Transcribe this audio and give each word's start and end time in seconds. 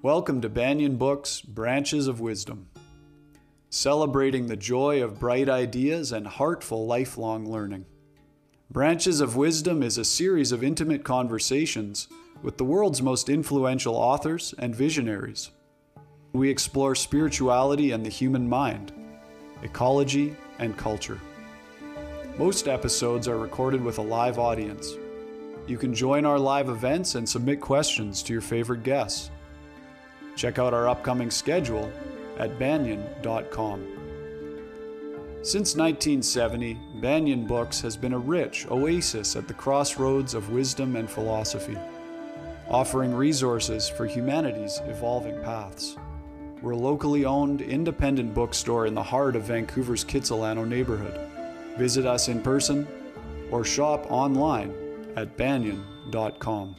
Welcome 0.00 0.40
to 0.42 0.48
Banyen 0.48 0.96
Books 0.96 1.40
Branches 1.40 2.06
of 2.06 2.20
Wisdom, 2.20 2.68
celebrating 3.68 4.46
the 4.46 4.54
joy 4.54 5.02
of 5.02 5.18
bright 5.18 5.48
ideas 5.48 6.12
and 6.12 6.24
heartful 6.24 6.86
lifelong 6.86 7.50
learning. 7.50 7.84
Branches 8.70 9.20
of 9.20 9.34
Wisdom 9.34 9.82
is 9.82 9.98
a 9.98 10.04
series 10.04 10.52
of 10.52 10.62
intimate 10.62 11.02
conversations 11.02 12.06
with 12.44 12.58
the 12.58 12.64
world's 12.64 13.02
most 13.02 13.28
influential 13.28 13.96
authors 13.96 14.54
and 14.60 14.72
visionaries. 14.72 15.50
We 16.32 16.48
explore 16.48 16.94
spirituality 16.94 17.90
and 17.90 18.06
the 18.06 18.10
human 18.10 18.48
mind, 18.48 18.92
ecology, 19.64 20.36
and 20.60 20.76
culture. 20.76 21.20
Most 22.38 22.68
episodes 22.68 23.26
are 23.26 23.36
recorded 23.36 23.82
with 23.82 23.98
a 23.98 24.02
live 24.02 24.38
audience. 24.38 24.92
You 25.66 25.76
can 25.76 25.92
join 25.92 26.24
our 26.24 26.38
live 26.38 26.68
events 26.68 27.16
and 27.16 27.28
submit 27.28 27.60
questions 27.60 28.22
to 28.22 28.32
your 28.32 28.42
favorite 28.42 28.84
guests. 28.84 29.32
Check 30.38 30.60
out 30.60 30.72
our 30.72 30.88
upcoming 30.88 31.32
schedule 31.32 31.92
at 32.38 32.60
banyen.com. 32.60 33.80
Since 35.42 35.74
1970, 35.74 36.78
Banyen 37.00 37.44
Books 37.44 37.80
has 37.80 37.96
been 37.96 38.12
a 38.12 38.18
rich 38.20 38.64
oasis 38.70 39.34
at 39.34 39.48
the 39.48 39.54
crossroads 39.54 40.34
of 40.34 40.50
wisdom 40.50 40.94
and 40.94 41.10
philosophy, 41.10 41.76
offering 42.68 43.12
resources 43.12 43.88
for 43.88 44.06
humanity's 44.06 44.80
evolving 44.84 45.42
paths. 45.42 45.96
We're 46.62 46.70
a 46.70 46.76
locally 46.76 47.24
owned, 47.24 47.60
independent 47.60 48.32
bookstore 48.32 48.86
in 48.86 48.94
the 48.94 49.02
heart 49.02 49.34
of 49.34 49.42
Vancouver's 49.42 50.04
Kitsilano 50.04 50.64
neighborhood. 50.64 51.18
Visit 51.76 52.06
us 52.06 52.28
in 52.28 52.42
person 52.42 52.86
or 53.50 53.64
shop 53.64 54.06
online 54.08 54.72
at 55.16 55.36
banyen.com. 55.36 56.76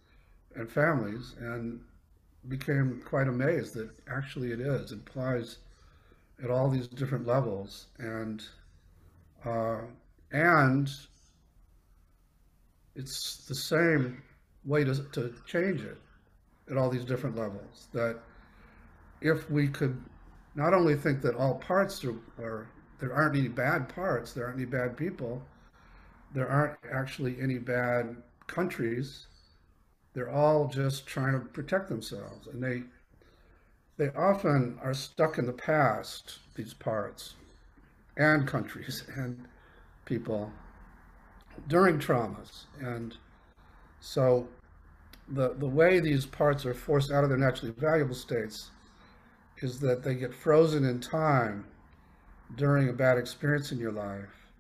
and 0.55 0.71
families 0.71 1.35
and 1.41 1.81
became 2.49 3.03
quite 3.05 3.27
amazed 3.27 3.75
that 3.75 3.91
actually 4.09 4.53
it 4.53 4.61
is. 4.61 4.93
It 4.93 4.99
applies 5.07 5.59
at 6.43 6.51
all 6.51 6.69
these 6.69 6.89
different 6.89 7.27
levels 7.27 7.87
and 7.99 8.43
uh, 9.45 9.81
and 10.31 10.91
it's 12.95 13.45
the 13.47 13.55
same 13.55 14.23
way 14.65 14.85
to, 14.85 14.95
to 15.13 15.35
change 15.47 15.81
it 15.83 15.99
at 16.71 16.77
all 16.77 16.91
these 16.91 17.05
different 17.05 17.37
levels. 17.37 17.89
That 17.93 18.19
if 19.21 19.51
we 19.51 19.69
could 19.69 20.01
not 20.55 20.75
only 20.75 20.97
think 20.97 21.23
that 21.23 21.35
all 21.35 21.55
parts 21.55 22.05
are, 22.05 22.15
are 22.39 22.69
there 22.99 23.13
aren't 23.13 23.37
any 23.37 23.49
bad 23.49 23.89
parts, 23.89 24.33
there 24.33 24.45
aren't 24.45 24.59
any 24.59 24.67
bad 24.67 24.97
people, 24.97 25.43
there 26.35 26.49
aren't 26.49 26.79
actually 26.91 27.41
any 27.41 27.59
bad 27.59 28.17
countries. 28.47 29.27
They're 30.15 30.31
all 30.31 30.69
just 30.69 31.07
trying 31.07 31.33
to 31.33 31.41
protect 31.41 31.89
themselves, 31.89 32.47
and 32.47 32.63
they 32.63 32.83
they 33.97 34.11
often 34.11 34.79
are 34.83 34.95
stuck 34.95 35.39
in 35.39 35.47
the 35.47 35.53
past. 35.53 36.39
These 36.55 36.75
parts, 36.75 37.35
and 38.17 38.47
countries, 38.47 39.05
and 39.17 39.47
people 40.05 40.53
during 41.69 41.99
traumas, 41.99 42.65
and 42.81 43.17
so 44.01 44.49
the 45.29 45.55
the 45.55 45.69
way 45.69 46.01
these 46.01 46.27
parts 46.27 46.67
are 46.67 46.75
forced 46.75 47.11
out 47.11 47.25
of 47.25 47.31
their 47.31 47.39
naturally 47.39 47.73
valuable 47.73 48.15
states 48.15 48.71
is 49.59 49.79
that 49.81 50.03
they 50.03 50.15
get 50.15 50.35
frozen 50.35 50.85
in 50.85 51.01
time 51.01 51.65
during 52.57 52.89
a 52.89 52.93
bad 52.93 53.17
experience 53.17 53.73
in 53.73 53.79
your 53.79 53.93
life. 53.93 54.51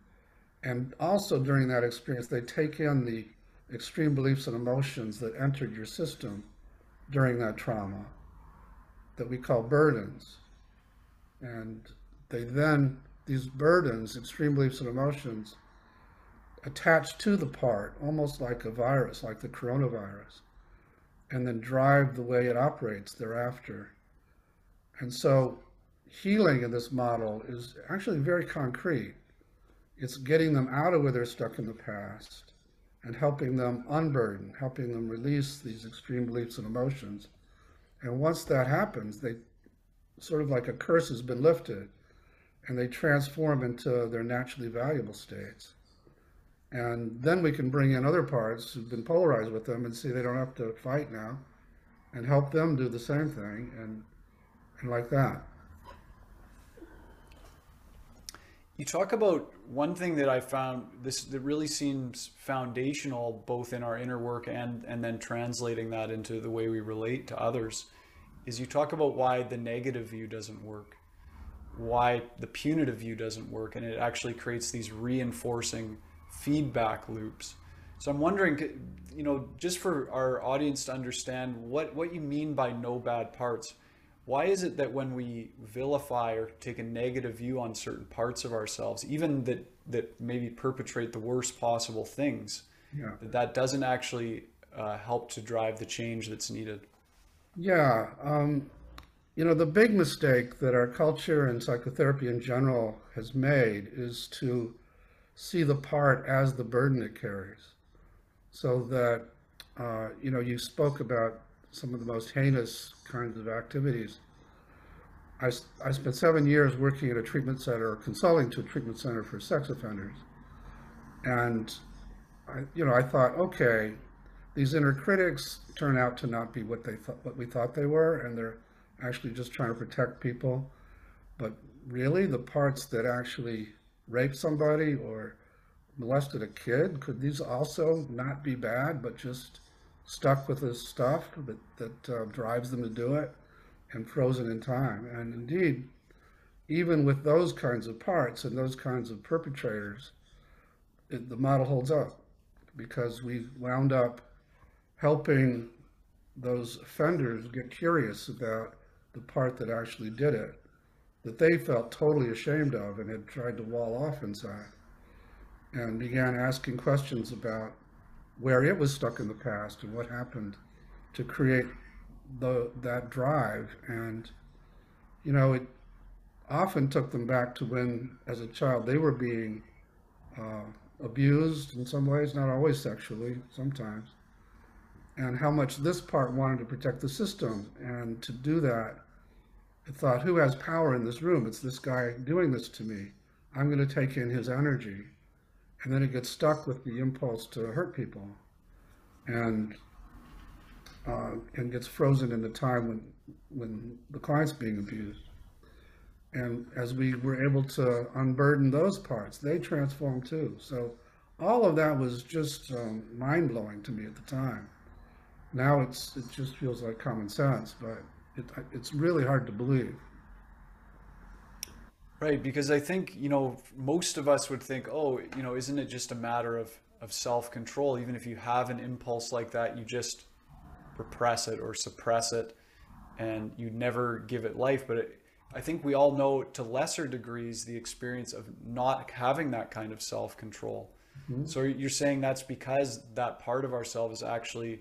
And 0.62 0.94
also 1.00 1.40
during 1.40 1.66
that 1.68 1.82
experience, 1.82 2.28
they 2.28 2.40
take 2.40 2.78
in 2.78 3.04
the 3.04 3.26
extreme 3.74 4.14
beliefs 4.14 4.46
and 4.46 4.54
emotions 4.54 5.18
that 5.18 5.34
entered 5.36 5.74
your 5.74 5.86
system 5.86 6.44
during 7.10 7.38
that 7.38 7.56
trauma 7.56 8.04
that 9.16 9.28
we 9.28 9.36
call 9.36 9.62
burdens. 9.62 10.36
And 11.40 11.82
they 12.28 12.44
then, 12.44 12.98
these 13.26 13.48
burdens, 13.48 14.16
extreme 14.16 14.54
beliefs 14.54 14.80
and 14.80 14.88
emotions, 14.88 15.56
attach 16.64 17.18
to 17.18 17.36
the 17.36 17.46
part, 17.46 17.96
almost 18.02 18.40
like 18.40 18.64
a 18.64 18.70
virus, 18.70 19.22
like 19.22 19.40
the 19.40 19.48
coronavirus, 19.48 20.40
and 21.30 21.46
then 21.46 21.60
drive 21.60 22.14
the 22.14 22.22
way 22.22 22.46
it 22.46 22.56
operates 22.56 23.14
thereafter. 23.14 23.92
And 25.00 25.12
so 25.12 25.58
healing 26.08 26.62
in 26.62 26.70
this 26.70 26.92
model 26.92 27.42
is 27.48 27.74
actually 27.88 28.18
very 28.18 28.44
concrete. 28.44 29.14
It's 29.96 30.16
getting 30.16 30.52
them 30.52 30.68
out 30.68 30.94
of 30.94 31.02
where 31.02 31.12
they're 31.12 31.24
stuck 31.24 31.58
in 31.58 31.66
the 31.66 31.72
past 31.72 32.52
and 33.02 33.16
helping 33.16 33.56
them 33.56 33.84
unburden, 33.88 34.54
helping 34.58 34.92
them 34.92 35.08
release 35.08 35.58
these 35.58 35.84
extreme 35.84 36.26
beliefs 36.26 36.58
and 36.58 36.66
emotions. 36.66 37.28
And 38.02 38.20
once 38.20 38.44
that 38.44 38.66
happens, 38.66 39.20
they 39.20 39.36
sort 40.20 40.42
of 40.42 40.50
like 40.50 40.68
a 40.68 40.72
curse 40.72 41.08
has 41.08 41.22
been 41.22 41.42
lifted 41.42 41.88
and 42.66 42.78
they 42.78 42.86
transform 42.86 43.64
into 43.64 44.06
their 44.06 44.22
naturally 44.22 44.68
valuable 44.68 45.14
states. 45.14 45.74
And 46.72 47.22
then 47.22 47.42
we 47.42 47.52
can 47.52 47.68
bring 47.68 47.92
in 47.92 48.06
other 48.06 48.22
parts 48.22 48.72
who've 48.72 48.88
been 48.88 49.04
polarized 49.04 49.52
with 49.52 49.66
them 49.66 49.84
and 49.84 49.94
see 49.94 50.08
they 50.10 50.22
don't 50.22 50.38
have 50.38 50.54
to 50.54 50.72
fight 50.72 51.12
now 51.12 51.38
and 52.14 52.26
help 52.26 52.50
them 52.50 52.76
do 52.76 52.88
the 52.88 52.98
same 52.98 53.28
thing 53.28 53.70
and, 53.78 54.02
and 54.80 54.90
like 54.90 55.10
that. 55.10 55.42
You 58.78 58.86
talk 58.86 59.12
about 59.12 59.52
one 59.68 59.94
thing 59.94 60.16
that 60.16 60.30
I 60.30 60.40
found 60.40 60.86
this 61.02 61.24
that 61.24 61.40
really 61.40 61.66
seems 61.66 62.30
foundational 62.38 63.44
both 63.46 63.74
in 63.74 63.82
our 63.82 63.98
inner 63.98 64.18
work 64.18 64.48
and 64.48 64.84
and 64.88 65.04
then 65.04 65.18
translating 65.18 65.90
that 65.90 66.10
into 66.10 66.40
the 66.40 66.50
way 66.50 66.68
we 66.68 66.80
relate 66.80 67.26
to 67.28 67.40
others 67.40 67.86
is 68.46 68.58
you 68.58 68.66
talk 68.66 68.92
about 68.92 69.14
why 69.14 69.42
the 69.42 69.56
negative 69.56 70.06
view 70.06 70.26
doesn't 70.26 70.64
work 70.64 70.96
why 71.76 72.22
the 72.40 72.46
punitive 72.46 72.96
view 72.96 73.14
doesn't 73.14 73.50
work 73.50 73.76
and 73.76 73.86
it 73.86 73.98
actually 73.98 74.34
creates 74.34 74.70
these 74.70 74.90
reinforcing 74.90 75.96
feedback 76.32 77.08
loops 77.08 77.54
so 77.98 78.10
i'm 78.10 78.18
wondering 78.18 78.58
you 79.14 79.22
know 79.22 79.48
just 79.56 79.78
for 79.78 80.10
our 80.10 80.42
audience 80.42 80.84
to 80.84 80.92
understand 80.92 81.54
what 81.56 81.94
what 81.94 82.12
you 82.12 82.20
mean 82.20 82.54
by 82.54 82.72
no 82.72 82.98
bad 82.98 83.32
parts 83.32 83.74
why 84.24 84.44
is 84.44 84.62
it 84.62 84.76
that 84.76 84.92
when 84.92 85.14
we 85.14 85.50
vilify 85.60 86.34
or 86.34 86.50
take 86.60 86.78
a 86.78 86.82
negative 86.82 87.36
view 87.36 87.60
on 87.60 87.74
certain 87.74 88.04
parts 88.06 88.44
of 88.44 88.52
ourselves, 88.52 89.04
even 89.06 89.44
that 89.44 89.68
that 89.88 90.20
maybe 90.20 90.48
perpetrate 90.48 91.12
the 91.12 91.18
worst 91.18 91.60
possible 91.60 92.04
things, 92.04 92.62
yeah. 92.96 93.12
that 93.20 93.32
that 93.32 93.54
doesn't 93.54 93.82
actually 93.82 94.44
uh, 94.76 94.96
help 94.98 95.30
to 95.32 95.40
drive 95.40 95.78
the 95.78 95.86
change 95.86 96.28
that's 96.28 96.50
needed? 96.50 96.80
Yeah, 97.56 98.10
um, 98.22 98.70
you 99.34 99.44
know 99.44 99.54
the 99.54 99.66
big 99.66 99.92
mistake 99.92 100.60
that 100.60 100.74
our 100.74 100.86
culture 100.86 101.46
and 101.46 101.60
psychotherapy 101.60 102.28
in 102.28 102.40
general 102.40 102.96
has 103.16 103.34
made 103.34 103.88
is 103.92 104.28
to 104.38 104.74
see 105.34 105.62
the 105.62 105.74
part 105.74 106.26
as 106.26 106.54
the 106.54 106.64
burden 106.64 107.02
it 107.02 107.20
carries, 107.20 107.60
so 108.50 108.82
that 108.90 109.22
uh, 109.78 110.08
you 110.20 110.30
know 110.30 110.40
you 110.40 110.58
spoke 110.58 111.00
about 111.00 111.40
some 111.70 111.94
of 111.94 112.00
the 112.00 112.06
most 112.06 112.30
heinous 112.30 112.94
kinds 113.04 113.38
of 113.38 113.48
activities. 113.48 114.18
I, 115.40 115.50
I 115.84 115.90
spent 115.90 116.14
seven 116.14 116.46
years 116.46 116.76
working 116.76 117.10
at 117.10 117.16
a 117.16 117.22
treatment 117.22 117.60
center, 117.60 117.96
consulting 117.96 118.48
to 118.50 118.60
a 118.60 118.62
treatment 118.62 119.00
center 119.00 119.24
for 119.24 119.40
sex 119.40 119.70
offenders. 119.70 120.14
And, 121.24 121.74
I, 122.46 122.60
you 122.74 122.84
know, 122.84 122.94
I 122.94 123.02
thought, 123.02 123.36
okay, 123.36 123.94
these 124.54 124.74
inner 124.74 124.92
critics 124.92 125.60
turn 125.74 125.98
out 125.98 126.16
to 126.18 126.26
not 126.28 126.52
be 126.52 126.62
what 126.62 126.84
they 126.84 126.94
thought, 126.94 127.24
what 127.24 127.36
we 127.36 127.46
thought 127.46 127.74
they 127.74 127.86
were, 127.86 128.18
and 128.18 128.38
they're 128.38 128.58
actually 129.02 129.32
just 129.32 129.52
trying 129.52 129.70
to 129.70 129.74
protect 129.74 130.20
people. 130.20 130.70
But 131.38 131.54
really, 131.88 132.26
the 132.26 132.38
parts 132.38 132.86
that 132.86 133.04
actually 133.04 133.70
raped 134.12 134.36
somebody 134.36 134.94
or 134.94 135.36
molested 135.98 136.42
a 136.42 136.46
kid, 136.46 137.00
could 137.00 137.20
these 137.20 137.40
also 137.40 138.06
not 138.10 138.42
be 138.44 138.54
bad, 138.54 139.02
but 139.02 139.16
just 139.16 139.60
stuck 140.04 140.48
with 140.48 140.60
this 140.60 140.86
stuff 140.86 141.24
that, 141.46 141.58
that 141.76 142.08
uh, 142.14 142.24
drives 142.26 142.70
them 142.70 142.82
to 142.82 142.88
do 142.88 143.14
it 143.14 143.34
and 143.92 144.08
frozen 144.08 144.50
in 144.50 144.60
time. 144.60 145.06
And 145.06 145.34
indeed, 145.34 145.88
even 146.68 147.04
with 147.04 147.24
those 147.24 147.52
kinds 147.52 147.86
of 147.86 148.00
parts 148.00 148.44
and 148.44 148.56
those 148.56 148.74
kinds 148.74 149.10
of 149.10 149.22
perpetrators, 149.22 150.12
it, 151.10 151.28
the 151.28 151.36
model 151.36 151.66
holds 151.66 151.90
up 151.90 152.20
because 152.76 153.22
we 153.22 153.46
wound 153.58 153.92
up 153.92 154.20
helping 154.96 155.68
those 156.36 156.76
offenders 156.80 157.46
get 157.48 157.70
curious 157.70 158.28
about 158.28 158.74
the 159.12 159.20
part 159.20 159.58
that 159.58 159.68
actually 159.68 160.10
did 160.10 160.34
it, 160.34 160.61
that 161.24 161.38
they 161.38 161.58
felt 161.58 161.92
totally 161.92 162.30
ashamed 162.30 162.74
of 162.74 162.98
and 162.98 163.08
had 163.08 163.26
tried 163.26 163.56
to 163.56 163.62
wall 163.62 164.04
off 164.04 164.22
inside, 164.22 164.72
and 165.72 165.98
began 165.98 166.34
asking 166.34 166.76
questions 166.76 167.32
about 167.32 167.72
where 168.38 168.64
it 168.64 168.78
was 168.78 168.92
stuck 168.92 169.20
in 169.20 169.28
the 169.28 169.34
past 169.34 169.82
and 169.82 169.94
what 169.94 170.08
happened 170.08 170.56
to 171.14 171.22
create 171.22 171.66
the 172.40 172.70
that 172.82 173.10
drive. 173.10 173.74
And 173.86 174.30
you 175.24 175.32
know 175.32 175.52
it 175.52 175.66
often 176.50 176.88
took 176.88 177.10
them 177.10 177.26
back 177.26 177.54
to 177.54 177.64
when 177.64 178.18
as 178.26 178.40
a 178.40 178.46
child 178.48 178.86
they 178.86 178.98
were 178.98 179.12
being 179.12 179.62
uh, 180.38 180.64
abused 181.02 181.76
in 181.76 181.86
some 181.86 182.06
ways 182.06 182.34
not 182.34 182.48
always 182.48 182.80
sexually 182.80 183.36
sometimes 183.54 184.08
and 185.16 185.38
how 185.38 185.50
much 185.50 185.76
this 185.78 186.00
part 186.00 186.32
wanted 186.32 186.58
to 186.58 186.64
protect 186.64 187.00
the 187.00 187.08
system. 187.08 187.70
And 187.80 188.22
to 188.22 188.32
do 188.32 188.60
that 188.60 188.96
it 189.86 189.96
thought 189.96 190.22
who 190.22 190.36
has 190.36 190.54
power 190.56 190.94
in 190.94 191.04
this 191.04 191.22
room 191.22 191.46
it's 191.46 191.60
this 191.60 191.78
guy 191.78 192.12
doing 192.24 192.50
this 192.50 192.68
to 192.68 192.82
me 192.82 193.08
i'm 193.54 193.70
going 193.70 193.86
to 193.86 193.94
take 193.94 194.16
in 194.16 194.30
his 194.30 194.48
energy 194.48 195.04
and 195.84 195.92
then 195.92 196.02
it 196.02 196.12
gets 196.12 196.28
stuck 196.28 196.66
with 196.66 196.84
the 196.84 196.98
impulse 196.98 197.46
to 197.46 197.60
hurt 197.60 197.94
people 197.94 198.28
and 199.26 199.74
uh, 201.06 201.32
and 201.54 201.72
gets 201.72 201.86
frozen 201.86 202.32
in 202.32 202.42
the 202.42 202.48
time 202.48 202.88
when 202.88 203.00
when 203.48 203.98
the 204.10 204.18
client's 204.18 204.52
being 204.52 204.78
abused. 204.78 205.28
And 206.34 206.66
as 206.76 206.94
we 206.94 207.14
were 207.14 207.44
able 207.44 207.62
to 207.64 208.06
unburden 208.14 208.70
those 208.70 208.98
parts, 208.98 209.36
they 209.38 209.58
transform 209.58 210.22
too. 210.22 210.56
So 210.58 210.92
all 211.38 211.66
of 211.66 211.76
that 211.76 211.98
was 211.98 212.22
just 212.22 212.72
um, 212.72 213.02
mind 213.16 213.50
blowing 213.50 213.82
to 213.82 213.92
me 213.92 214.06
at 214.06 214.14
the 214.14 214.22
time. 214.22 214.68
Now 215.52 215.80
it's 215.80 216.16
it 216.16 216.24
just 216.32 216.56
feels 216.56 216.82
like 216.82 216.98
common 216.98 217.28
sense, 217.28 217.74
but 217.80 218.02
it, 218.36 218.44
it's 218.72 218.94
really 218.94 219.24
hard 219.24 219.46
to 219.46 219.52
believe. 219.52 219.96
Right, 222.20 222.40
because 222.40 222.70
I 222.70 222.78
think, 222.78 223.14
you 223.16 223.28
know, 223.28 223.56
most 223.76 224.16
of 224.16 224.28
us 224.28 224.48
would 224.48 224.62
think, 224.62 224.88
oh, 224.88 225.20
you 225.36 225.42
know, 225.42 225.56
isn't 225.56 225.76
it 225.76 225.86
just 225.86 226.12
a 226.12 226.14
matter 226.14 226.56
of 226.56 226.70
of 227.02 227.12
self 227.12 227.50
control. 227.50 227.98
Even 227.98 228.14
if 228.16 228.24
you 228.24 228.36
have 228.36 228.70
an 228.70 228.80
impulse 228.80 229.32
like 229.32 229.50
that, 229.50 229.76
you 229.76 229.84
just 229.84 230.22
repress 230.96 231.48
it 231.48 231.60
or 231.60 231.74
suppress 231.74 232.32
it 232.32 232.56
and 233.18 233.50
you 233.56 233.68
never 233.70 234.20
give 234.20 234.44
it 234.44 234.56
life. 234.56 234.86
But 234.86 234.96
it, 234.98 235.20
I 235.52 235.60
think 235.60 235.84
we 235.84 235.94
all 235.94 236.12
know 236.12 236.44
to 236.44 236.62
lesser 236.62 237.06
degrees 237.06 237.64
the 237.64 237.76
experience 237.76 238.32
of 238.32 238.46
not 238.64 239.10
having 239.10 239.50
that 239.50 239.70
kind 239.70 239.92
of 239.92 240.00
self 240.00 240.36
control. 240.36 240.90
Mm-hmm. 241.30 241.44
So 241.44 241.62
you're 241.62 241.90
saying 241.90 242.20
that's 242.22 242.42
because 242.42 243.02
that 243.14 243.40
part 243.40 243.64
of 243.66 243.74
ourselves 243.74 244.20
has 244.20 244.28
actually 244.28 244.80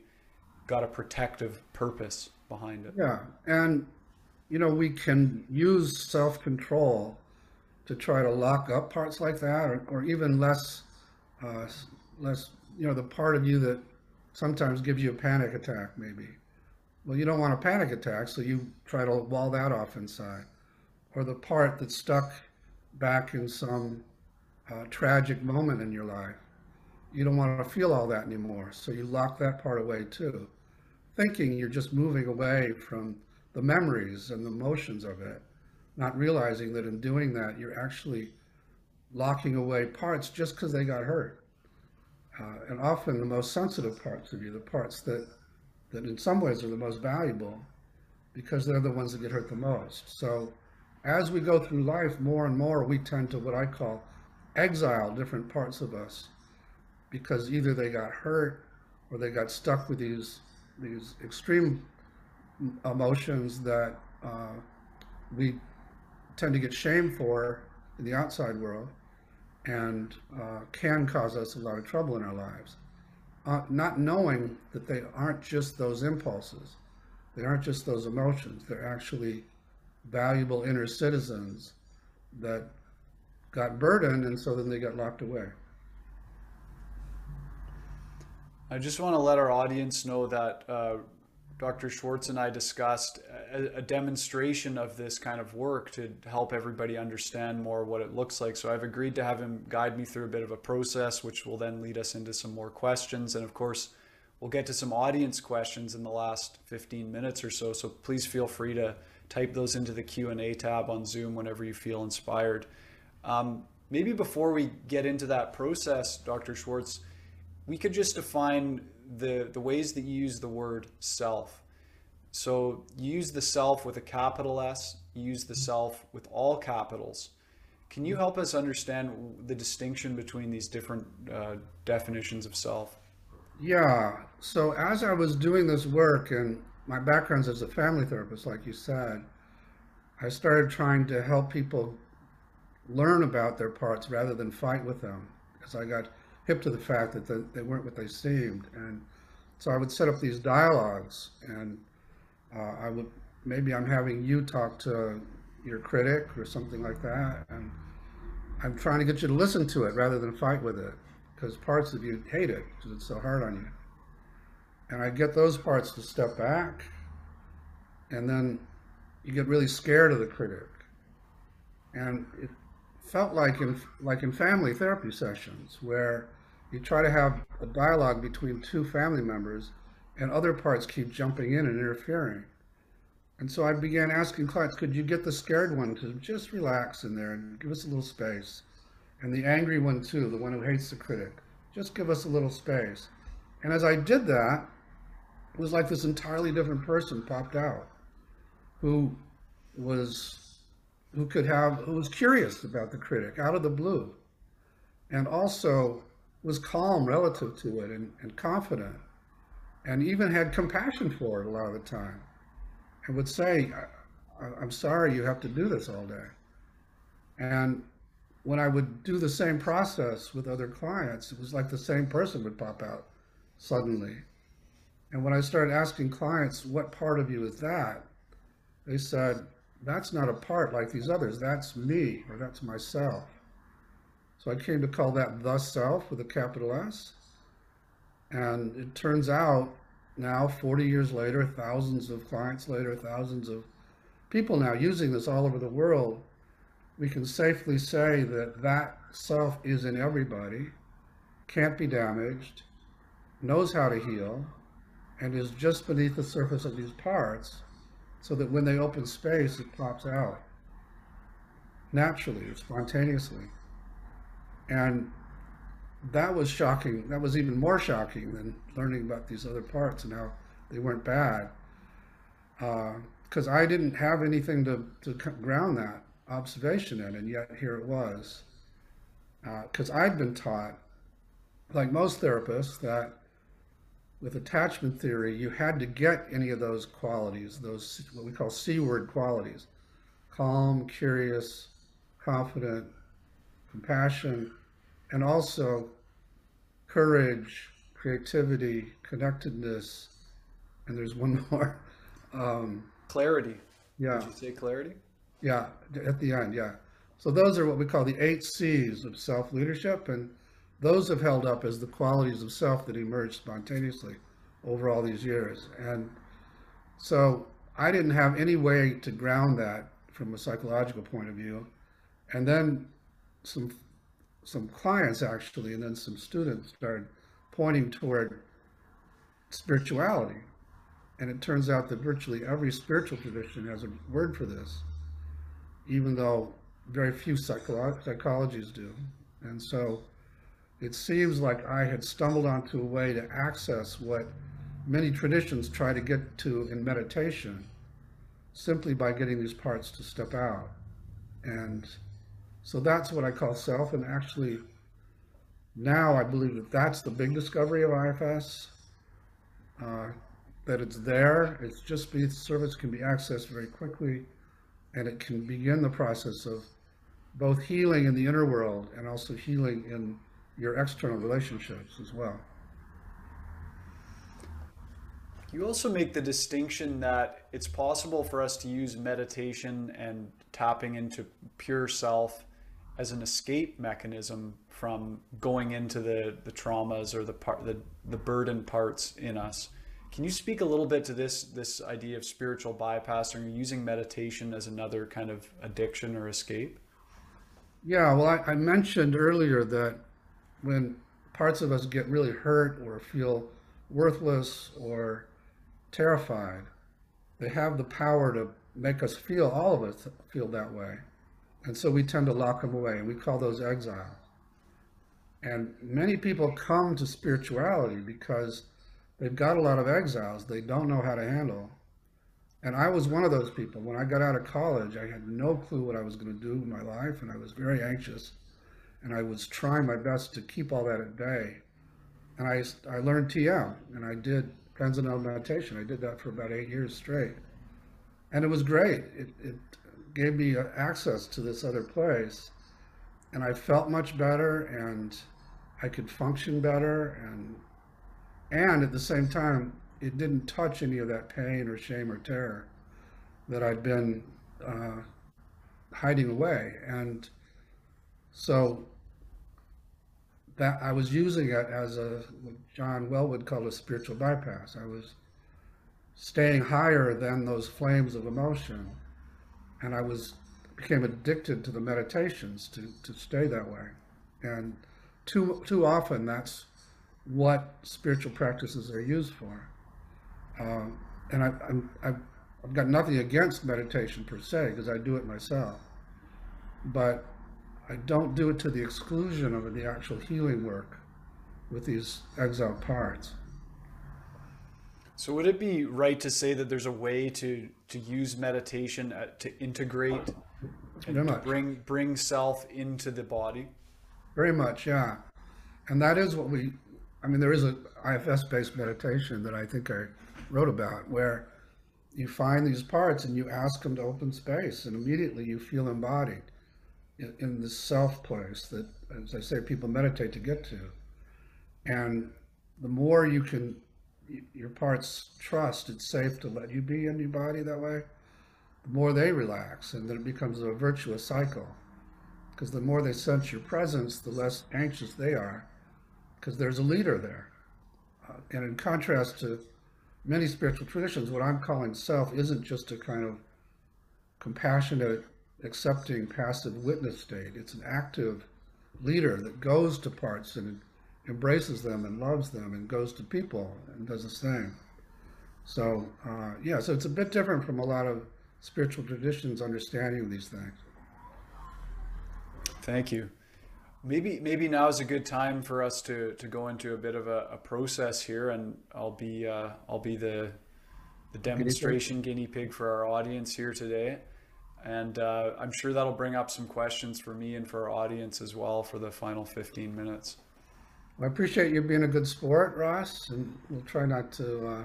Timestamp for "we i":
506.50-507.28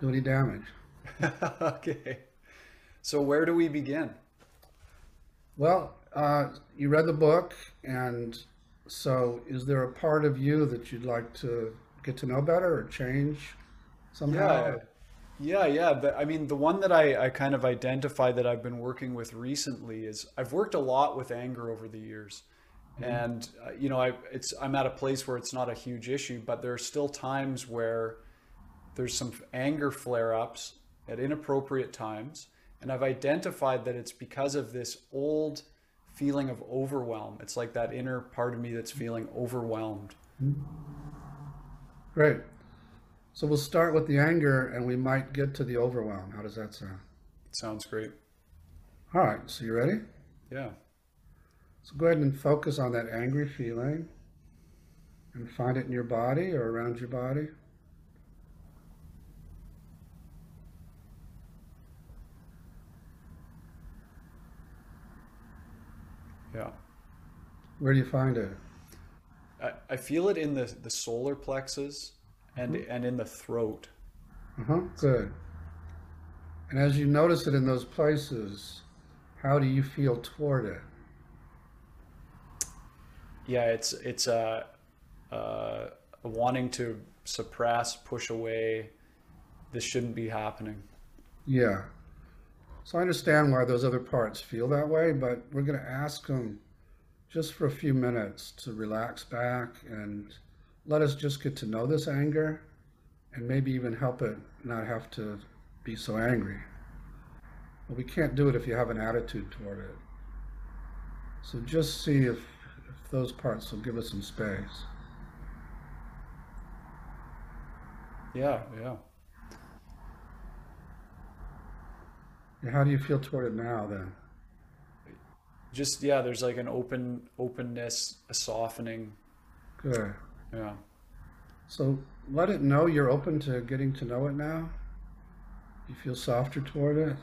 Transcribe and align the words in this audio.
do 0.00 0.08
any 0.08 0.20
damage. 0.20 0.62
okay. 1.60 2.18
So 3.02 3.20
where 3.20 3.44
do 3.44 3.54
we 3.54 3.68
begin? 3.68 4.10
Well, 5.58 5.96
uh, 6.14 6.48
you 6.76 6.88
read 6.88 7.06
the 7.06 7.12
book, 7.12 7.54
and 7.84 8.38
so 8.86 9.42
is 9.46 9.66
there 9.66 9.82
a 9.82 9.92
part 9.92 10.24
of 10.24 10.38
you 10.38 10.64
that 10.66 10.92
you'd 10.92 11.04
like 11.04 11.32
to 11.34 11.76
get 12.02 12.16
to 12.18 12.26
know 12.26 12.40
better 12.40 12.74
or 12.74 12.84
change 12.84 13.38
somehow? 14.12 14.66
Yeah. 14.66 14.76
Yeah, 15.40 15.66
yeah. 15.66 15.92
The, 15.94 16.16
I 16.16 16.24
mean, 16.24 16.46
the 16.46 16.56
one 16.56 16.80
that 16.80 16.92
I, 16.92 17.26
I 17.26 17.30
kind 17.30 17.54
of 17.54 17.64
identify 17.64 18.32
that 18.32 18.46
I've 18.46 18.62
been 18.62 18.78
working 18.78 19.14
with 19.14 19.32
recently 19.32 20.04
is 20.04 20.26
I've 20.36 20.52
worked 20.52 20.74
a 20.74 20.78
lot 20.78 21.16
with 21.16 21.30
anger 21.30 21.70
over 21.70 21.88
the 21.88 21.98
years. 21.98 22.44
Mm-hmm. 22.94 23.04
And 23.04 23.48
uh, 23.66 23.70
you 23.78 23.88
know, 23.88 24.00
I 24.00 24.12
it's 24.30 24.52
I'm 24.60 24.74
at 24.74 24.86
a 24.86 24.90
place 24.90 25.26
where 25.26 25.36
it's 25.36 25.52
not 25.52 25.70
a 25.70 25.74
huge 25.74 26.08
issue, 26.08 26.42
but 26.44 26.62
there 26.62 26.72
are 26.72 26.78
still 26.78 27.08
times 27.08 27.66
where 27.66 28.16
there's 28.94 29.14
some 29.14 29.32
anger 29.54 29.90
flare-ups 29.90 30.74
at 31.08 31.18
inappropriate 31.18 31.92
times, 31.92 32.48
and 32.82 32.92
I've 32.92 33.02
identified 33.02 33.86
that 33.86 33.96
it's 33.96 34.12
because 34.12 34.54
of 34.54 34.72
this 34.72 34.98
old 35.10 35.62
feeling 36.12 36.50
of 36.50 36.62
overwhelm. 36.70 37.38
It's 37.40 37.56
like 37.56 37.72
that 37.72 37.94
inner 37.94 38.20
part 38.20 38.52
of 38.52 38.60
me 38.60 38.74
that's 38.74 38.90
mm-hmm. 38.90 39.00
feeling 39.00 39.28
overwhelmed. 39.34 40.14
Mm-hmm. 40.42 40.60
Great. 42.12 42.40
So 43.34 43.46
we'll 43.46 43.56
start 43.56 43.94
with 43.94 44.06
the 44.06 44.18
anger 44.18 44.68
and 44.68 44.86
we 44.86 44.94
might 44.94 45.32
get 45.32 45.54
to 45.54 45.64
the 45.64 45.76
overwhelm. 45.76 46.32
How 46.32 46.42
does 46.42 46.54
that 46.56 46.74
sound? 46.74 46.98
Sounds 47.52 47.86
great. 47.86 48.10
All 49.14 49.22
right, 49.22 49.40
so 49.46 49.64
you 49.64 49.72
ready? 49.72 50.00
Yeah. 50.50 50.70
So 51.82 51.96
go 51.96 52.06
ahead 52.06 52.18
and 52.18 52.38
focus 52.38 52.78
on 52.78 52.92
that 52.92 53.08
angry 53.10 53.48
feeling 53.48 54.08
and 55.34 55.50
find 55.50 55.76
it 55.76 55.86
in 55.86 55.92
your 55.92 56.04
body 56.04 56.52
or 56.52 56.70
around 56.70 56.98
your 56.98 57.08
body. 57.08 57.48
Yeah. 66.54 66.70
Where 67.78 67.94
do 67.94 67.98
you 67.98 68.04
find 68.04 68.36
it? 68.36 68.50
I, 69.62 69.72
I 69.88 69.96
feel 69.96 70.28
it 70.28 70.36
in 70.36 70.52
the, 70.54 70.64
the 70.82 70.90
solar 70.90 71.34
plexus 71.34 72.12
and 72.56 72.76
and 72.76 73.04
in 73.04 73.16
the 73.16 73.24
throat. 73.24 73.88
Uh-huh, 74.60 74.80
good. 74.98 75.32
And 76.70 76.78
as 76.78 76.98
you 76.98 77.06
notice 77.06 77.46
it 77.46 77.54
in 77.54 77.66
those 77.66 77.84
places, 77.84 78.82
how 79.42 79.58
do 79.58 79.66
you 79.66 79.82
feel 79.82 80.16
toward 80.16 80.66
it? 80.66 80.80
Yeah, 83.46 83.66
it's 83.66 83.92
it's 83.92 84.26
a 84.26 84.66
uh, 85.30 85.34
uh, 85.34 85.90
wanting 86.22 86.70
to 86.70 87.00
suppress, 87.24 87.96
push 87.96 88.30
away. 88.30 88.90
This 89.72 89.84
shouldn't 89.84 90.14
be 90.14 90.28
happening. 90.28 90.82
Yeah. 91.46 91.82
So 92.84 92.98
I 92.98 93.00
understand 93.00 93.52
why 93.52 93.64
those 93.64 93.84
other 93.84 94.00
parts 94.00 94.40
feel 94.40 94.68
that 94.68 94.88
way, 94.88 95.12
but 95.12 95.44
we're 95.52 95.62
going 95.62 95.78
to 95.78 95.90
ask 95.90 96.26
them 96.26 96.60
just 97.30 97.54
for 97.54 97.66
a 97.66 97.70
few 97.70 97.94
minutes 97.94 98.50
to 98.58 98.72
relax 98.72 99.24
back 99.24 99.76
and 99.88 100.34
let 100.86 101.02
us 101.02 101.14
just 101.14 101.42
get 101.42 101.56
to 101.56 101.66
know 101.66 101.86
this 101.86 102.08
anger 102.08 102.62
and 103.34 103.46
maybe 103.46 103.72
even 103.72 103.94
help 103.94 104.22
it 104.22 104.36
not 104.64 104.86
have 104.86 105.10
to 105.12 105.38
be 105.84 105.96
so 105.96 106.16
angry. 106.16 106.58
But 107.88 107.96
we 107.96 108.04
can't 108.04 108.34
do 108.34 108.48
it 108.48 108.56
if 108.56 108.66
you 108.66 108.74
have 108.74 108.90
an 108.90 109.00
attitude 109.00 109.50
toward 109.50 109.78
it. 109.78 109.96
So 111.42 111.58
just 111.60 112.04
see 112.04 112.24
if, 112.24 112.38
if 112.38 113.10
those 113.10 113.32
parts 113.32 113.72
will 113.72 113.80
give 113.80 113.96
us 113.96 114.10
some 114.10 114.22
space. 114.22 114.84
Yeah, 118.34 118.60
yeah. 118.80 118.96
How 122.70 122.84
do 122.84 122.90
you 122.90 122.98
feel 122.98 123.18
toward 123.18 123.46
it 123.46 123.54
now 123.54 123.86
then? 123.86 124.12
Just 125.72 126.02
yeah, 126.02 126.22
there's 126.22 126.42
like 126.42 126.58
an 126.58 126.68
open 126.68 127.28
openness, 127.38 128.16
a 128.28 128.34
softening. 128.34 129.12
Good. 129.78 130.14
Yeah. 130.52 130.72
So 131.68 131.98
let 132.30 132.50
it 132.50 132.60
know 132.60 132.86
you're 132.86 133.10
open 133.10 133.40
to 133.40 133.60
getting 133.62 133.92
to 133.94 134.04
know 134.04 134.26
it 134.26 134.34
now. 134.34 134.68
You 135.88 135.94
feel 135.94 136.14
softer 136.14 136.60
toward 136.60 136.96
it. 136.98 137.16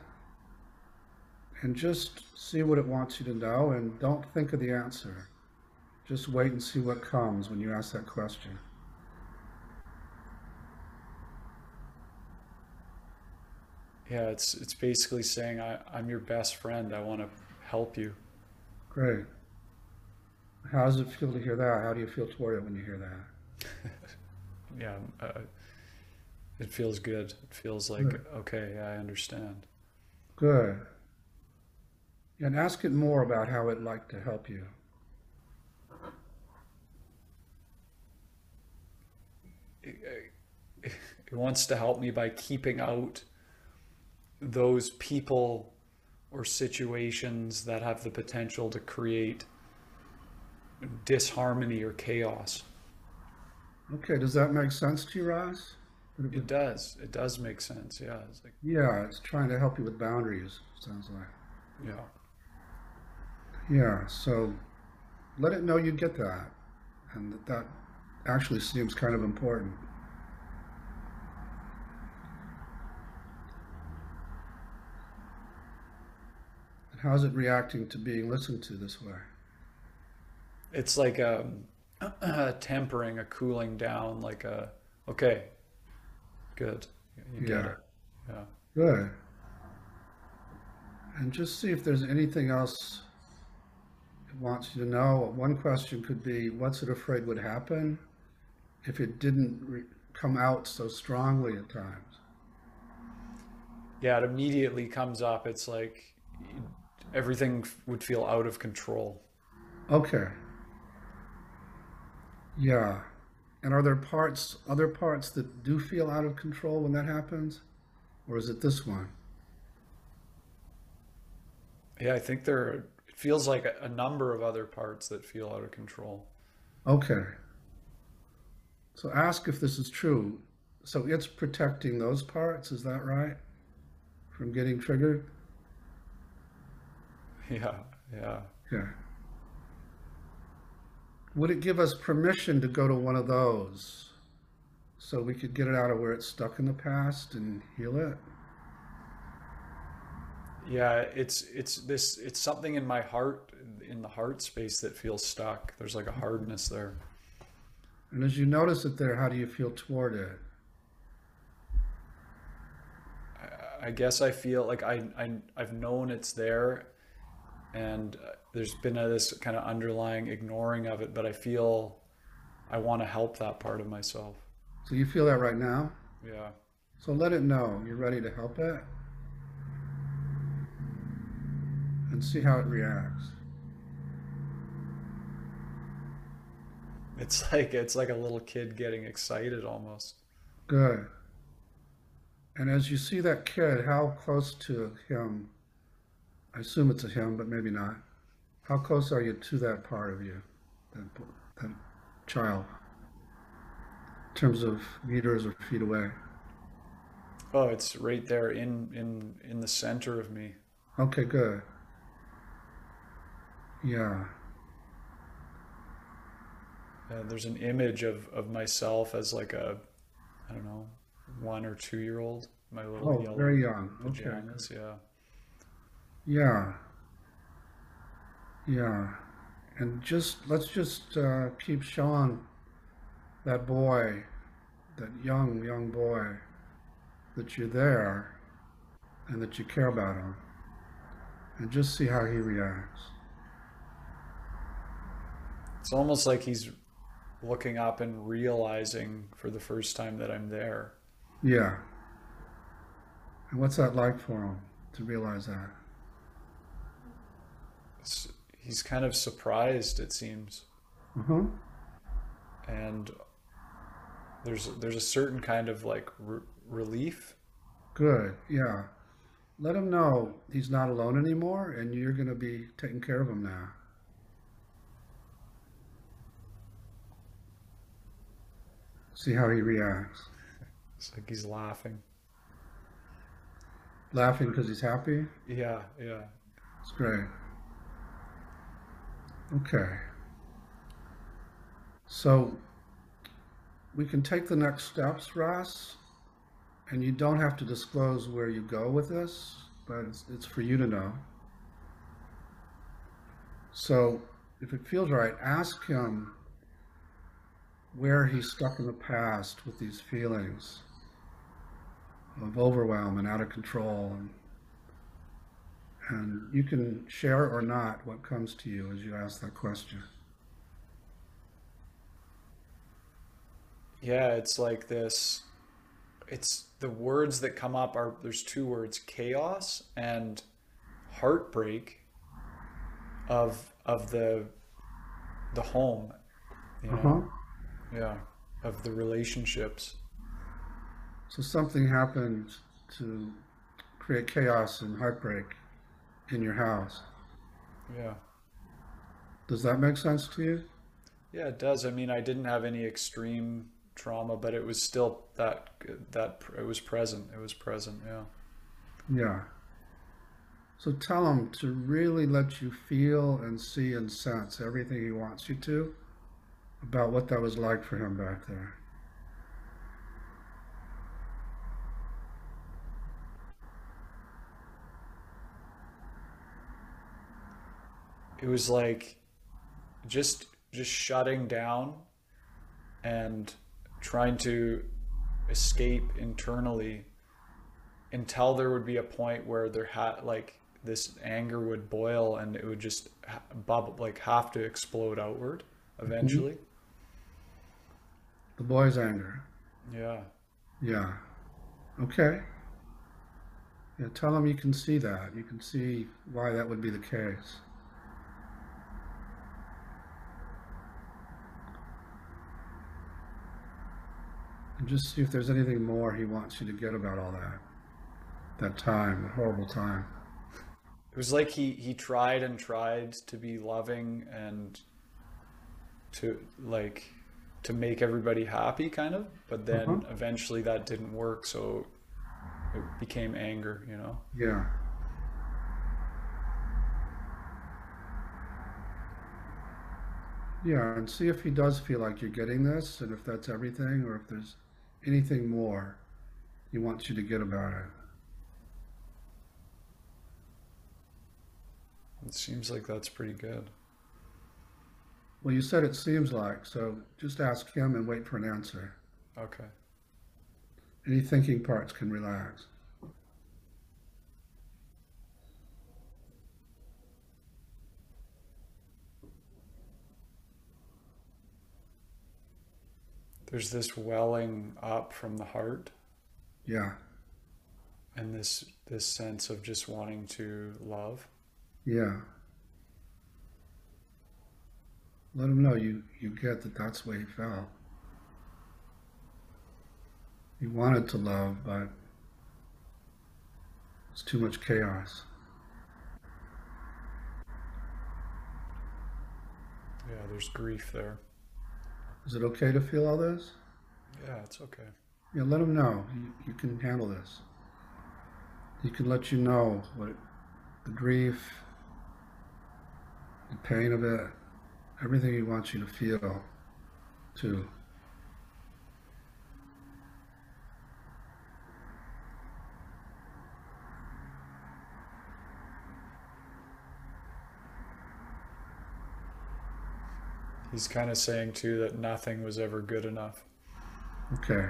And 1.62 1.76
just 1.76 2.38
see 2.38 2.63
what 2.63 2.78
it 2.78 2.86
wants 2.86 3.20
you 3.20 3.26
to 3.28 3.34
know 3.34 3.72
and 3.72 4.00
don't 4.00 4.26
think 4.34 4.54
of 4.54 4.60
the 4.60 4.72
answer. 4.72 5.28
Just 6.08 6.30
wait 6.30 6.52
and 6.52 6.63
see 6.63 6.80
what 6.80 7.02
comes 7.02 7.50
when 7.50 7.60
you 7.60 7.74
ask 7.74 7.94
that 7.94 8.08
question. 8.08 8.58
Yeah, 14.10 14.30
it's 14.30 14.56
it's 14.56 14.74
basically 14.74 15.22
saying 15.22 15.60
I, 15.60 15.78
I'm 15.94 16.10
your 16.10 16.20
best 16.20 16.56
friend. 16.56 16.96
I 16.96 17.02
want 17.02 17.22
to 17.22 17.28
help 17.68 17.96
you. 17.96 18.15
Great. 18.89 19.26
How 20.72 20.86
does 20.86 21.00
it 21.00 21.10
feel 21.12 21.32
to 21.34 21.39
hear 21.39 21.56
that? 21.56 21.82
How 21.84 21.93
do 21.93 22.00
you 22.00 22.08
feel 22.08 22.28
toward 22.28 22.58
it 22.58 22.63
when 22.63 22.76
you 22.76 22.84
hear 22.84 22.98
that? 22.98 23.67
Yeah, 24.80 24.98
uh, 25.19 25.41
it 26.60 26.69
feels 26.72 27.00
good. 27.00 27.32
It 27.43 27.54
feels 27.54 27.89
like 27.89 28.04
Good. 28.08 28.26
okay, 28.36 28.74
yeah, 28.76 28.88
I 28.89 28.98
understand. 28.98 29.65
Good. 30.36 30.80
And 32.39 32.58
ask 32.58 32.86
it 32.86 32.91
more 32.91 33.24
about 33.24 33.50
how 33.50 33.69
it'd 33.69 33.84
like 33.84 34.08
to 34.10 34.22
help 34.22 34.48
you. 34.48 34.65
It, 39.84 40.32
it 40.84 41.34
wants 41.34 41.65
to 41.67 41.76
help 41.76 42.00
me 42.00 42.12
by 42.12 42.30
keeping 42.30 42.80
out 42.80 43.24
those 44.41 44.91
people 44.91 45.74
or 46.32 46.45
situations 46.45 47.65
that 47.65 47.82
have 47.82 48.04
the 48.04 48.12
potential 48.12 48.69
to 48.69 48.80
create 48.80 49.45
disharmony 51.06 51.82
or 51.84 51.94
chaos. 51.94 52.63
Okay, 53.94 54.18
does 54.18 54.34
that 54.34 54.54
make 54.54 54.72
sense 54.72 55.04
to 55.06 55.20
you, 55.20 55.26
Ross? 55.26 55.76
It 56.20 56.34
It 56.36 56.48
does. 56.48 56.98
It 57.02 57.12
does 57.12 57.39
make 57.39 57.62
sense. 57.62 58.00
Yeah. 58.02 58.20
It's 58.30 58.44
like, 58.44 58.54
Yeah, 58.62 59.04
it's 59.06 59.20
trying 59.20 59.50
to 59.50 59.60
help 59.60 59.78
you 59.78 59.84
with 59.86 59.98
boundaries, 60.00 60.60
sounds 60.80 61.10
like. 61.10 61.28
yeah. 61.86 62.04
Yeah, 63.70 64.06
so 64.08 64.54
let 65.39 65.54
it 65.54 65.63
know 65.63 65.78
you 65.78 65.92
get 65.92 66.15
that 66.18 66.52
and 67.13 67.34
that 67.34 67.46
that 67.48 67.65
actually 68.28 68.60
seems 68.60 68.94
kind 68.94 69.15
of 69.15 69.24
important. 69.24 69.74
And 76.92 77.02
how's 77.02 77.24
it 77.24 77.34
reacting 77.34 77.88
to 77.89 77.98
being 77.98 78.30
listened 78.30 78.62
to 78.63 78.74
this 78.74 79.02
way? 79.02 79.15
It's 80.73 80.97
like 80.97 81.19
um, 81.19 81.63
a 82.21 82.53
tempering, 82.60 83.19
a 83.19 83.25
cooling 83.25 83.77
down, 83.77 84.21
like 84.21 84.43
a, 84.43 84.69
okay, 85.08 85.43
good. 86.55 86.86
You 87.34 87.47
get 87.47 87.49
Yeah. 87.49 87.65
it. 87.71 87.77
Yeah. 88.29 88.43
Good. 88.75 89.10
And 91.17 91.32
just 91.34 91.60
see 91.60 91.71
if 91.71 91.84
there's 91.84 92.03
anything 92.03 92.49
else 92.49 93.01
it 94.29 94.36
wants 94.39 94.75
you 94.75 94.86
to 94.86 94.89
know. 94.89 95.34
One 95.36 95.58
question 95.58 96.01
could 96.03 96.23
be, 96.23 96.49
what's 96.49 96.82
it 96.84 96.89
afraid 96.89 97.25
would 97.27 97.39
happen 97.39 97.97
if 98.86 98.99
it 98.99 99.19
didn't 99.19 99.60
re- 99.67 99.84
come 100.13 100.38
out 100.38 100.67
so 100.67 100.88
strongly 100.88 101.58
at 101.58 101.67
times? 101.67 102.19
Yeah. 104.01 104.19
It 104.19 104.23
immediately 104.23 104.86
comes 104.88 105.21
up. 105.21 105.45
It's 105.47 105.67
like 105.67 106.13
everything 107.13 107.65
would 107.88 108.03
feel 108.03 108.23
out 108.23 108.45
of 108.45 108.60
control. 108.60 109.21
Okay. 109.91 110.27
Yeah. 112.60 113.02
And 113.63 113.74
are 113.74 113.82
there 113.82 113.95
parts, 113.95 114.58
other 114.67 114.88
parts 114.88 115.30
that 115.32 115.63
do 115.63 115.80
feel 115.80 116.10
out 116.12 116.26
of 116.26 116.36
control 116.36 116.82
when 116.82 116.91
that 116.93 117.06
happens? 117.06 117.62
Or 118.28 118.38
is 118.38 118.50
it 118.50 118.62
this 118.62 118.86
one? 118.88 119.10
Yeah. 122.00 122.13
I 122.15 122.19
think 122.19 122.43
there, 122.45 122.58
are- 122.58 122.74
it 123.08 123.15
feels 123.15 123.48
like 123.48 123.65
a, 123.65 123.76
a 123.82 123.89
number 123.89 124.34
of 124.34 124.41
other 124.41 124.65
parts 124.65 125.08
that 125.10 125.26
feel 125.26 125.50
out 125.50 125.63
of 125.63 125.72
control. 125.72 126.26
Okay. 126.88 127.24
So 128.93 129.12
ask 129.12 129.48
if 129.48 129.60
this 129.60 129.80
is 129.80 129.89
true. 129.89 130.41
So 130.84 131.06
it's 131.08 131.26
protecting 131.28 131.98
those 132.00 132.22
parts, 132.24 132.72
is 132.72 132.84
that 132.84 133.04
right? 133.04 133.38
From 134.30 134.52
getting 134.54 134.80
triggered? 134.80 135.30
Yeah. 137.50 137.76
Yeah. 138.13 138.41
Yeah. 138.72 138.88
Would 141.36 141.52
it 141.52 141.60
give 141.60 141.80
us 141.80 141.94
permission 141.94 142.60
to 142.62 142.68
go 142.68 142.88
to 142.88 142.96
one 142.96 143.15
of 143.15 143.28
those 143.28 144.10
so 144.98 145.22
we 145.22 145.34
could 145.34 145.54
get 145.54 145.68
it 145.68 145.76
out 145.76 145.92
of 145.92 146.00
where 146.00 146.12
it's 146.12 146.26
stuck 146.26 146.60
in 146.60 146.65
the 146.65 146.74
past 146.74 147.36
and 147.36 147.62
heal 147.78 147.98
it? 147.98 148.18
Yeah, 150.70 151.02
it's 151.15 151.44
it's 151.54 151.78
this 151.78 152.18
it's 152.18 152.39
something 152.39 152.76
in 152.76 152.86
my 152.86 153.02
heart 153.02 153.52
in 153.88 154.02
the 154.02 154.08
heart 154.08 154.42
space 154.42 154.80
that 154.82 154.96
feels 154.96 155.26
stuck. 155.26 155.74
There's 155.80 155.96
like 155.96 156.08
a 156.08 156.12
hardness 156.12 156.68
there. 156.68 156.94
And 158.12 158.24
as 158.24 158.38
you 158.38 158.46
notice 158.46 158.86
it 158.86 158.98
there, 158.98 159.15
how 159.15 159.30
do 159.30 159.36
you 159.36 159.48
feel 159.48 159.72
toward 159.72 160.15
it? 160.15 160.39
I, 163.42 163.88
I 163.88 163.92
guess 163.92 164.22
I 164.22 164.32
feel 164.32 164.65
like 164.65 164.84
I, 164.84 165.04
I 165.18 165.32
I've 165.58 165.74
known 165.74 166.12
it's 166.12 166.34
there, 166.34 166.88
and 167.73 168.15
uh, 168.15 168.32
there's 168.53 168.73
been 168.75 168.97
a, 168.97 169.08
this 169.08 169.34
kind 169.34 169.55
of 169.55 169.63
underlying 169.63 170.27
ignoring 170.27 170.88
of 170.88 171.01
it. 171.01 171.13
But 171.13 171.25
I 171.25 171.32
feel 171.32 171.97
I 172.71 172.77
want 172.77 173.01
to 173.01 173.05
help 173.05 173.38
that 173.39 173.60
part 173.60 173.82
of 173.82 173.88
myself. 173.88 174.36
So 174.88 174.95
you 174.95 175.05
feel 175.05 175.25
that 175.25 175.39
right 175.39 175.58
now? 175.58 175.91
Yeah. 176.25 176.49
So 176.99 177.13
let 177.13 177.32
it 177.32 177.41
know 177.41 177.82
you're 177.86 177.95
ready 177.95 178.21
to 178.21 178.29
help 178.32 178.60
it 178.60 178.84
and 182.12 182.23
see 182.23 182.41
how 182.41 182.60
it 182.60 182.65
reacts. 182.65 183.23
It's 187.19 187.43
like 187.51 187.73
it's 187.73 187.95
like 187.95 188.10
a 188.10 188.15
little 188.15 188.39
kid 188.39 188.75
getting 188.75 189.05
excited 189.05 189.63
almost. 189.63 190.15
Good. 190.67 191.08
And 192.55 192.69
as 192.69 192.91
you 192.91 192.97
see 192.97 193.21
that 193.21 193.45
kid, 193.45 193.86
how 193.86 194.17
close 194.19 194.53
to 194.55 194.91
him, 195.08 195.49
I 196.56 196.60
assume 196.60 196.92
it's 196.92 197.04
a 197.04 197.10
him, 197.10 197.38
but 197.38 197.48
maybe 197.48 197.70
not. 197.70 197.96
How 198.64 198.78
close 198.78 199.12
are 199.12 199.22
you 199.22 199.34
to 199.34 199.58
that 199.60 199.84
part 199.84 200.14
of 200.14 200.24
you, 200.24 200.42
that, 200.94 201.04
that 201.62 201.72
child, 202.28 202.66
in 204.30 204.36
terms 204.40 204.64
of 204.64 204.82
meters 205.04 205.46
or 205.46 205.56
feet 205.70 205.82
away? 205.82 206.12
Oh, 207.54 207.64
it's 207.70 207.96
right 207.96 208.26
there 208.26 208.52
in 208.52 208.92
in 208.94 209.36
in 209.50 209.60
the 209.60 209.68
center 209.68 210.20
of 210.20 210.30
me. 210.30 210.54
Okay, 211.00 211.24
good. 211.24 211.62
Yeah. 213.84 214.26
Uh, 217.10 217.24
there's 217.28 217.46
an 217.46 217.58
image 217.58 218.04
of 218.04 218.28
of 218.30 218.50
myself 218.52 219.16
as 219.16 219.34
like 219.34 219.54
a, 219.54 219.78
I 220.48 220.54
don't 220.54 220.66
know, 220.66 220.86
one 221.42 221.66
or 221.66 221.74
two 221.74 221.98
year 222.00 222.20
old. 222.20 222.48
My 222.72 222.86
little 222.86 223.10
Oh, 223.10 223.22
yellow 223.24 223.36
very 223.36 223.62
young. 223.62 223.90
Okay. 224.06 224.30
Yeah. 224.72 224.94
Yeah. 226.25 226.73
Yeah. 228.67 229.08
And 229.77 230.01
just 230.01 230.38
let's 230.47 230.67
just 230.67 231.17
uh, 231.17 231.49
keep 231.65 231.82
showing 231.82 232.39
that 233.45 233.65
boy, 233.65 234.23
that 234.97 235.10
young, 235.23 235.63
young 235.63 235.89
boy, 235.89 236.36
that 237.36 237.58
you're 237.58 237.67
there 237.67 238.36
and 239.29 239.41
that 239.41 239.58
you 239.58 239.65
care 239.65 239.88
about 239.88 240.15
him. 240.15 240.36
And 241.58 241.71
just 241.71 241.97
see 241.97 242.08
how 242.08 242.25
he 242.25 242.38
reacts. 242.38 243.01
It's 245.82 245.91
almost 245.91 246.25
like 246.27 246.43
he's 246.43 246.69
looking 247.41 247.77
up 247.77 248.01
and 248.01 248.27
realizing 248.27 249.27
for 249.36 249.49
the 249.49 249.60
first 249.60 249.95
time 249.95 250.17
that 250.17 250.29
I'm 250.29 250.49
there. 250.49 250.93
Yeah. 251.41 251.77
And 253.51 253.60
what's 253.60 253.77
that 253.77 253.95
like 253.95 254.19
for 254.19 254.41
him 254.41 254.62
to 254.93 255.03
realize 255.03 255.47
that? 255.47 255.69
He's 258.58 258.84
kind 258.84 259.04
of 259.06 259.15
surprised, 259.15 260.00
it 260.00 260.12
seems, 260.13 260.63
Uh-huh. 261.17 261.43
and 262.67 263.12
there's 264.43 264.67
there's 264.80 264.95
a 264.95 265.02
certain 265.02 265.39
kind 265.41 265.69
of 265.69 265.84
like 265.84 266.10
re- 266.19 266.41
relief. 266.69 267.36
Good. 267.93 268.36
Yeah. 268.50 268.84
Let 269.60 269.76
him 269.76 269.89
know 269.89 270.36
he's 270.52 270.69
not 270.69 270.89
alone 270.89 271.17
anymore 271.19 271.72
and 271.72 271.93
you're 271.93 272.13
going 272.13 272.30
to 272.30 272.36
be 272.36 272.67
taking 272.78 273.02
care 273.02 273.19
of 273.22 273.30
him 273.30 273.43
now. 273.43 273.69
See 279.13 279.34
how 279.34 279.50
he 279.50 279.62
reacts. 279.62 280.24
It's 280.98 281.12
like 281.13 281.28
he's 281.30 281.45
laughing. 281.45 282.02
Laughing 284.13 284.50
because 284.50 284.67
he's 284.67 284.82
happy? 284.82 285.26
Yeah, 285.48 285.82
yeah. 286.02 286.22
It's 286.82 286.91
great. 286.91 287.26
Okay. 289.56 289.90
So 292.08 292.56
we 293.96 294.06
can 294.06 294.22
take 294.22 294.48
the 294.48 294.56
next 294.56 294.86
steps, 294.86 295.36
Ross, 295.36 295.96
and 296.90 297.04
you 297.04 297.12
don't 297.12 297.40
have 297.40 297.58
to 297.58 297.66
disclose 297.66 298.28
where 298.28 298.50
you 298.50 298.62
go 298.62 298.90
with 298.90 299.10
this, 299.10 299.56
but 299.88 300.06
it's, 300.06 300.26
it's 300.32 300.46
for 300.46 300.62
you 300.62 300.78
to 300.78 300.88
know. 300.88 301.14
So 303.72 304.22
if 304.62 304.74
it 304.74 304.88
feels 304.88 305.10
right, 305.10 305.34
ask 305.42 305.86
him 305.88 306.34
where 307.98 308.28
he's 308.28 308.52
stuck 308.52 308.80
in 308.80 308.86
the 308.86 308.94
past 308.94 309.66
with 309.66 309.80
these 309.80 310.00
feelings 310.00 310.80
of 312.42 312.58
overwhelm 312.58 313.18
and 313.18 313.28
out 313.28 313.42
of 313.42 313.50
control 313.50 314.16
and 314.18 314.30
and 316.10 316.54
you 316.54 316.63
can 316.63 317.06
share 317.08 317.50
or 317.50 317.62
not 317.62 318.06
what 318.06 318.24
comes 318.24 318.56
to 318.56 318.69
you 318.69 318.91
as 318.91 319.04
you 319.04 319.15
ask 319.15 319.41
that 319.41 319.54
question. 319.54 320.04
Yeah, 324.02 324.36
it's 324.36 324.58
like 324.58 324.88
this. 324.88 325.43
It's 326.28 326.67
the 326.80 326.89
words 326.89 327.41
that 327.41 327.56
come 327.56 327.76
up 327.76 327.95
are 327.95 328.15
there's 328.22 328.43
two 328.43 328.65
words, 328.65 329.00
chaos 329.00 329.84
and 329.98 330.41
heartbreak 331.12 332.00
of 333.28 333.74
of 333.86 334.12
the 334.12 334.45
the 335.54 335.62
home, 335.62 336.13
you 336.84 336.91
Uh-huh. 336.91 336.98
know. 336.98 337.32
Yeah, 337.91 338.17
of 338.63 338.84
the 338.84 338.91
relationships. 338.91 339.98
So 341.30 341.41
something 341.41 341.88
happened 341.88 342.50
to 342.98 343.32
create 344.00 344.28
chaos 344.28 344.82
and 344.82 344.98
heartbreak 344.98 345.45
in 346.32 346.42
your 346.42 346.54
house. 346.54 347.02
Yeah. 347.98 348.13
Does 349.48 349.63
that 349.63 349.80
make 349.80 349.98
sense 349.98 350.28
to 350.30 350.44
you? 350.44 350.63
Yeah, 351.32 351.48
it 351.48 351.60
does. 351.60 351.86
I 351.86 351.92
mean, 351.92 352.10
I 352.10 352.22
didn't 352.22 352.46
have 352.46 352.65
any 352.65 352.86
extreme 352.86 353.70
trauma, 353.96 354.38
but 354.38 354.54
it 354.54 354.65
was 354.65 354.82
still 354.82 355.24
that 355.36 355.70
that 356.12 356.42
it 356.58 356.65
was 356.65 356.80
present. 356.80 357.28
It 357.34 357.39
was 357.39 357.54
present. 357.54 358.02
Yeah. 358.06 358.24
Yeah. 359.12 359.42
So 360.78 360.94
tell 360.94 361.30
him 361.30 361.50
to 361.60 361.74
really 361.74 362.26
let 362.26 362.62
you 362.62 362.72
feel 362.72 363.38
and 363.44 363.60
see 363.60 363.94
and 363.94 364.10
sense 364.10 364.62
everything 364.62 365.04
he 365.04 365.12
wants 365.12 365.50
you 365.50 365.56
to 365.56 365.94
about 366.82 367.12
what 367.12 367.28
that 367.28 367.42
was 367.42 367.58
like 367.58 367.84
for 367.84 367.98
him 367.98 368.15
back 368.15 368.48
there. 368.48 368.76
It 378.41 378.47
was 378.47 378.69
like 378.69 379.17
just 380.08 380.45
just 380.71 380.91
shutting 380.91 381.47
down 381.47 381.95
and 383.04 383.54
trying 384.02 384.38
to 384.38 384.84
escape 385.49 386.04
internally 386.17 387.06
until 388.12 388.54
there 388.54 388.71
would 388.71 388.86
be 388.86 388.97
a 388.97 389.04
point 389.04 389.45
where 389.45 389.69
there 389.69 389.86
had 389.86 390.23
like 390.23 390.60
this 390.84 391.15
anger 391.23 391.60
would 391.60 391.89
boil 391.89 392.38
and 392.38 392.56
it 392.56 392.65
would 392.65 392.80
just 392.80 393.10
bubble 393.65 393.95
like 393.99 394.19
have 394.19 394.52
to 394.52 394.63
explode 394.63 395.19
outward 395.19 395.63
eventually. 396.02 396.58
The 398.58 398.63
boy's 398.63 398.97
anger. 398.97 399.41
Yeah. 399.93 400.21
Yeah. 400.82 401.13
Okay. 402.02 402.39
Yeah, 403.97 404.08
tell 404.13 404.36
him 404.36 404.45
you 404.47 404.54
can 404.54 404.71
see 404.71 404.97
that. 404.99 405.36
You 405.36 405.43
can 405.43 405.59
see 405.59 406.07
why 406.32 406.51
that 406.51 406.68
would 406.68 406.82
be 406.82 406.89
the 406.89 406.99
case. 406.99 407.57
And 414.80 414.88
just 414.88 415.13
see 415.13 415.21
if 415.21 415.32
there's 415.32 415.49
anything 415.49 415.84
more 415.84 416.13
he 416.13 416.25
wants 416.25 416.59
you 416.59 416.67
to 416.67 416.73
get 416.73 416.93
about 416.95 417.19
all 417.19 417.32
that. 417.34 417.59
That 418.59 418.77
time, 418.77 419.23
that 419.23 419.32
horrible 419.32 419.65
time. 419.67 420.05
It 421.11 421.17
was 421.17 421.32
like 421.32 421.51
he 421.51 421.73
he 421.73 421.93
tried 421.93 422.41
and 422.41 422.57
tried 422.57 423.13
to 423.13 423.38
be 423.38 423.59
loving 423.59 424.25
and 424.32 424.82
to 426.13 426.39
like 426.57 427.03
to 427.63 427.73
make 427.73 428.01
everybody 428.01 428.45
happy 428.45 428.89
kind 428.89 429.13
of, 429.15 429.27
but 429.47 429.65
then 429.65 429.89
Uh-huh. 429.89 430.09
eventually 430.09 430.61
that 430.63 430.86
didn't 430.86 431.13
work, 431.13 431.45
so 431.45 431.88
it 432.73 432.99
became 432.99 433.36
anger, 433.36 433.86
you 433.89 433.97
know. 433.97 434.19
Yeah. 434.36 434.63
Yeah, 440.63 440.95
and 440.95 441.09
see 441.09 441.27
if 441.27 441.43
he 441.43 441.49
does 441.51 441.80
feel 441.80 441.99
like 441.99 442.21
you're 442.21 442.30
getting 442.32 442.63
this, 442.63 443.01
and 443.01 443.11
if 443.11 443.23
that's 443.25 443.49
everything, 443.49 444.03
or 444.03 444.15
if 444.15 444.27
there's 444.27 444.55
anything 445.06 445.50
more 445.50 445.97
he 446.72 446.78
wants 446.78 447.10
you 447.10 447.16
to 447.16 447.22
get 447.22 447.41
about 447.41 447.74
it. 447.74 447.86
It 452.26 452.34
seems 452.34 452.70
like 452.70 452.86
that's 452.86 453.10
pretty 453.10 453.34
good. 453.34 453.70
Well, 455.41 455.54
you 455.54 455.62
said 455.62 455.84
it 455.84 455.95
seems 455.95 456.34
like, 456.34 456.66
so 456.66 456.97
just 457.18 457.39
ask 457.39 457.74
him 457.74 457.95
and 457.95 458.06
wait 458.06 458.28
for 458.28 458.38
an 458.38 458.43
answer. 458.43 458.93
Okay. 459.38 459.66
Any 461.08 461.22
thinking 461.22 461.64
parts 461.64 461.93
can 461.93 462.12
relax. 462.12 462.68
There's 473.50 473.72
this 473.72 473.97
welling 473.97 474.76
up 474.82 475.12
from 475.14 475.38
the 475.38 475.45
heart 475.45 475.89
Yeah, 476.66 476.91
and 478.16 478.34
this 478.34 478.64
this 478.88 479.06
sense 479.06 479.50
of 479.50 479.64
just 479.64 479.88
wanting 479.88 480.28
to 480.28 480.74
love. 480.82 481.28
yeah. 481.86 482.18
Let 485.36 485.45
him 485.50 485.62
know 485.62 485.76
you, 485.76 486.02
you 486.20 486.32
get 486.32 486.64
that 486.64 486.76
that's 486.76 487.06
where 487.06 487.20
he 487.20 487.24
fell. 487.26 487.70
He 490.60 490.66
wanted 490.66 491.08
to 491.10 491.18
love, 491.18 491.58
but 491.64 491.88
it's 494.12 494.24
too 494.24 494.39
much 494.39 494.60
chaos. 494.66 495.22
Yeah, 500.10 500.16
there's 500.30 500.50
grief 500.50 500.89
there. 500.91 501.20
Is 502.26 502.36
it 502.36 502.43
okay 502.43 502.72
to 502.72 502.82
feel 502.82 503.07
all 503.07 503.17
this? 503.17 503.51
Yeah, 504.26 504.43
it's 504.43 504.61
okay. 504.61 504.84
Yeah, 505.34 505.43
let 505.43 505.61
him 505.61 505.74
know. 505.74 506.05
You, 506.13 506.34
you 506.47 506.53
can 506.53 506.80
handle 506.80 507.07
this. 507.07 507.39
He 508.84 508.89
can 508.89 509.09
let 509.09 509.32
you 509.32 509.38
know 509.38 509.82
what 509.95 510.09
the 510.86 510.91
grief, 510.91 511.53
the 513.51 513.57
pain 513.57 513.91
of 513.91 514.03
it, 514.03 514.28
everything 515.03 515.34
he 515.34 515.41
wants 515.41 515.74
you 515.74 515.80
to 515.82 515.86
feel, 515.86 516.41
too. 517.36 517.67
He's 530.80 530.88
kind 530.88 531.09
of 531.09 531.17
saying 531.17 531.51
too 531.51 531.77
that 531.80 531.99
nothing 531.99 532.41
was 532.41 532.57
ever 532.57 532.82
good 532.82 533.03
enough. 533.03 533.43
Okay. 534.36 534.65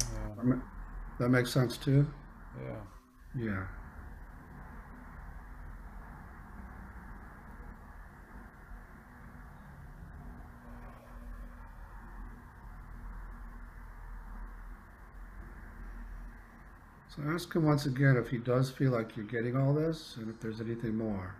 Yeah, 0.00 0.42
That 0.42 0.60
That 1.18 1.28
makes 1.28 1.52
sense 1.52 1.76
too? 1.76 2.06
yeah. 2.64 2.76
Yeah. 3.38 3.66
So 17.14 17.22
ask 17.28 17.54
him 17.54 17.64
once 17.66 17.84
again 17.84 18.16
if 18.16 18.28
he 18.30 18.38
does 18.38 18.70
feel 18.70 18.92
like 18.92 19.14
you're 19.14 19.26
getting 19.26 19.58
all 19.58 19.74
this 19.74 20.16
and 20.16 20.30
if 20.30 20.40
there's 20.40 20.62
anything 20.62 20.96
more. 20.96 21.34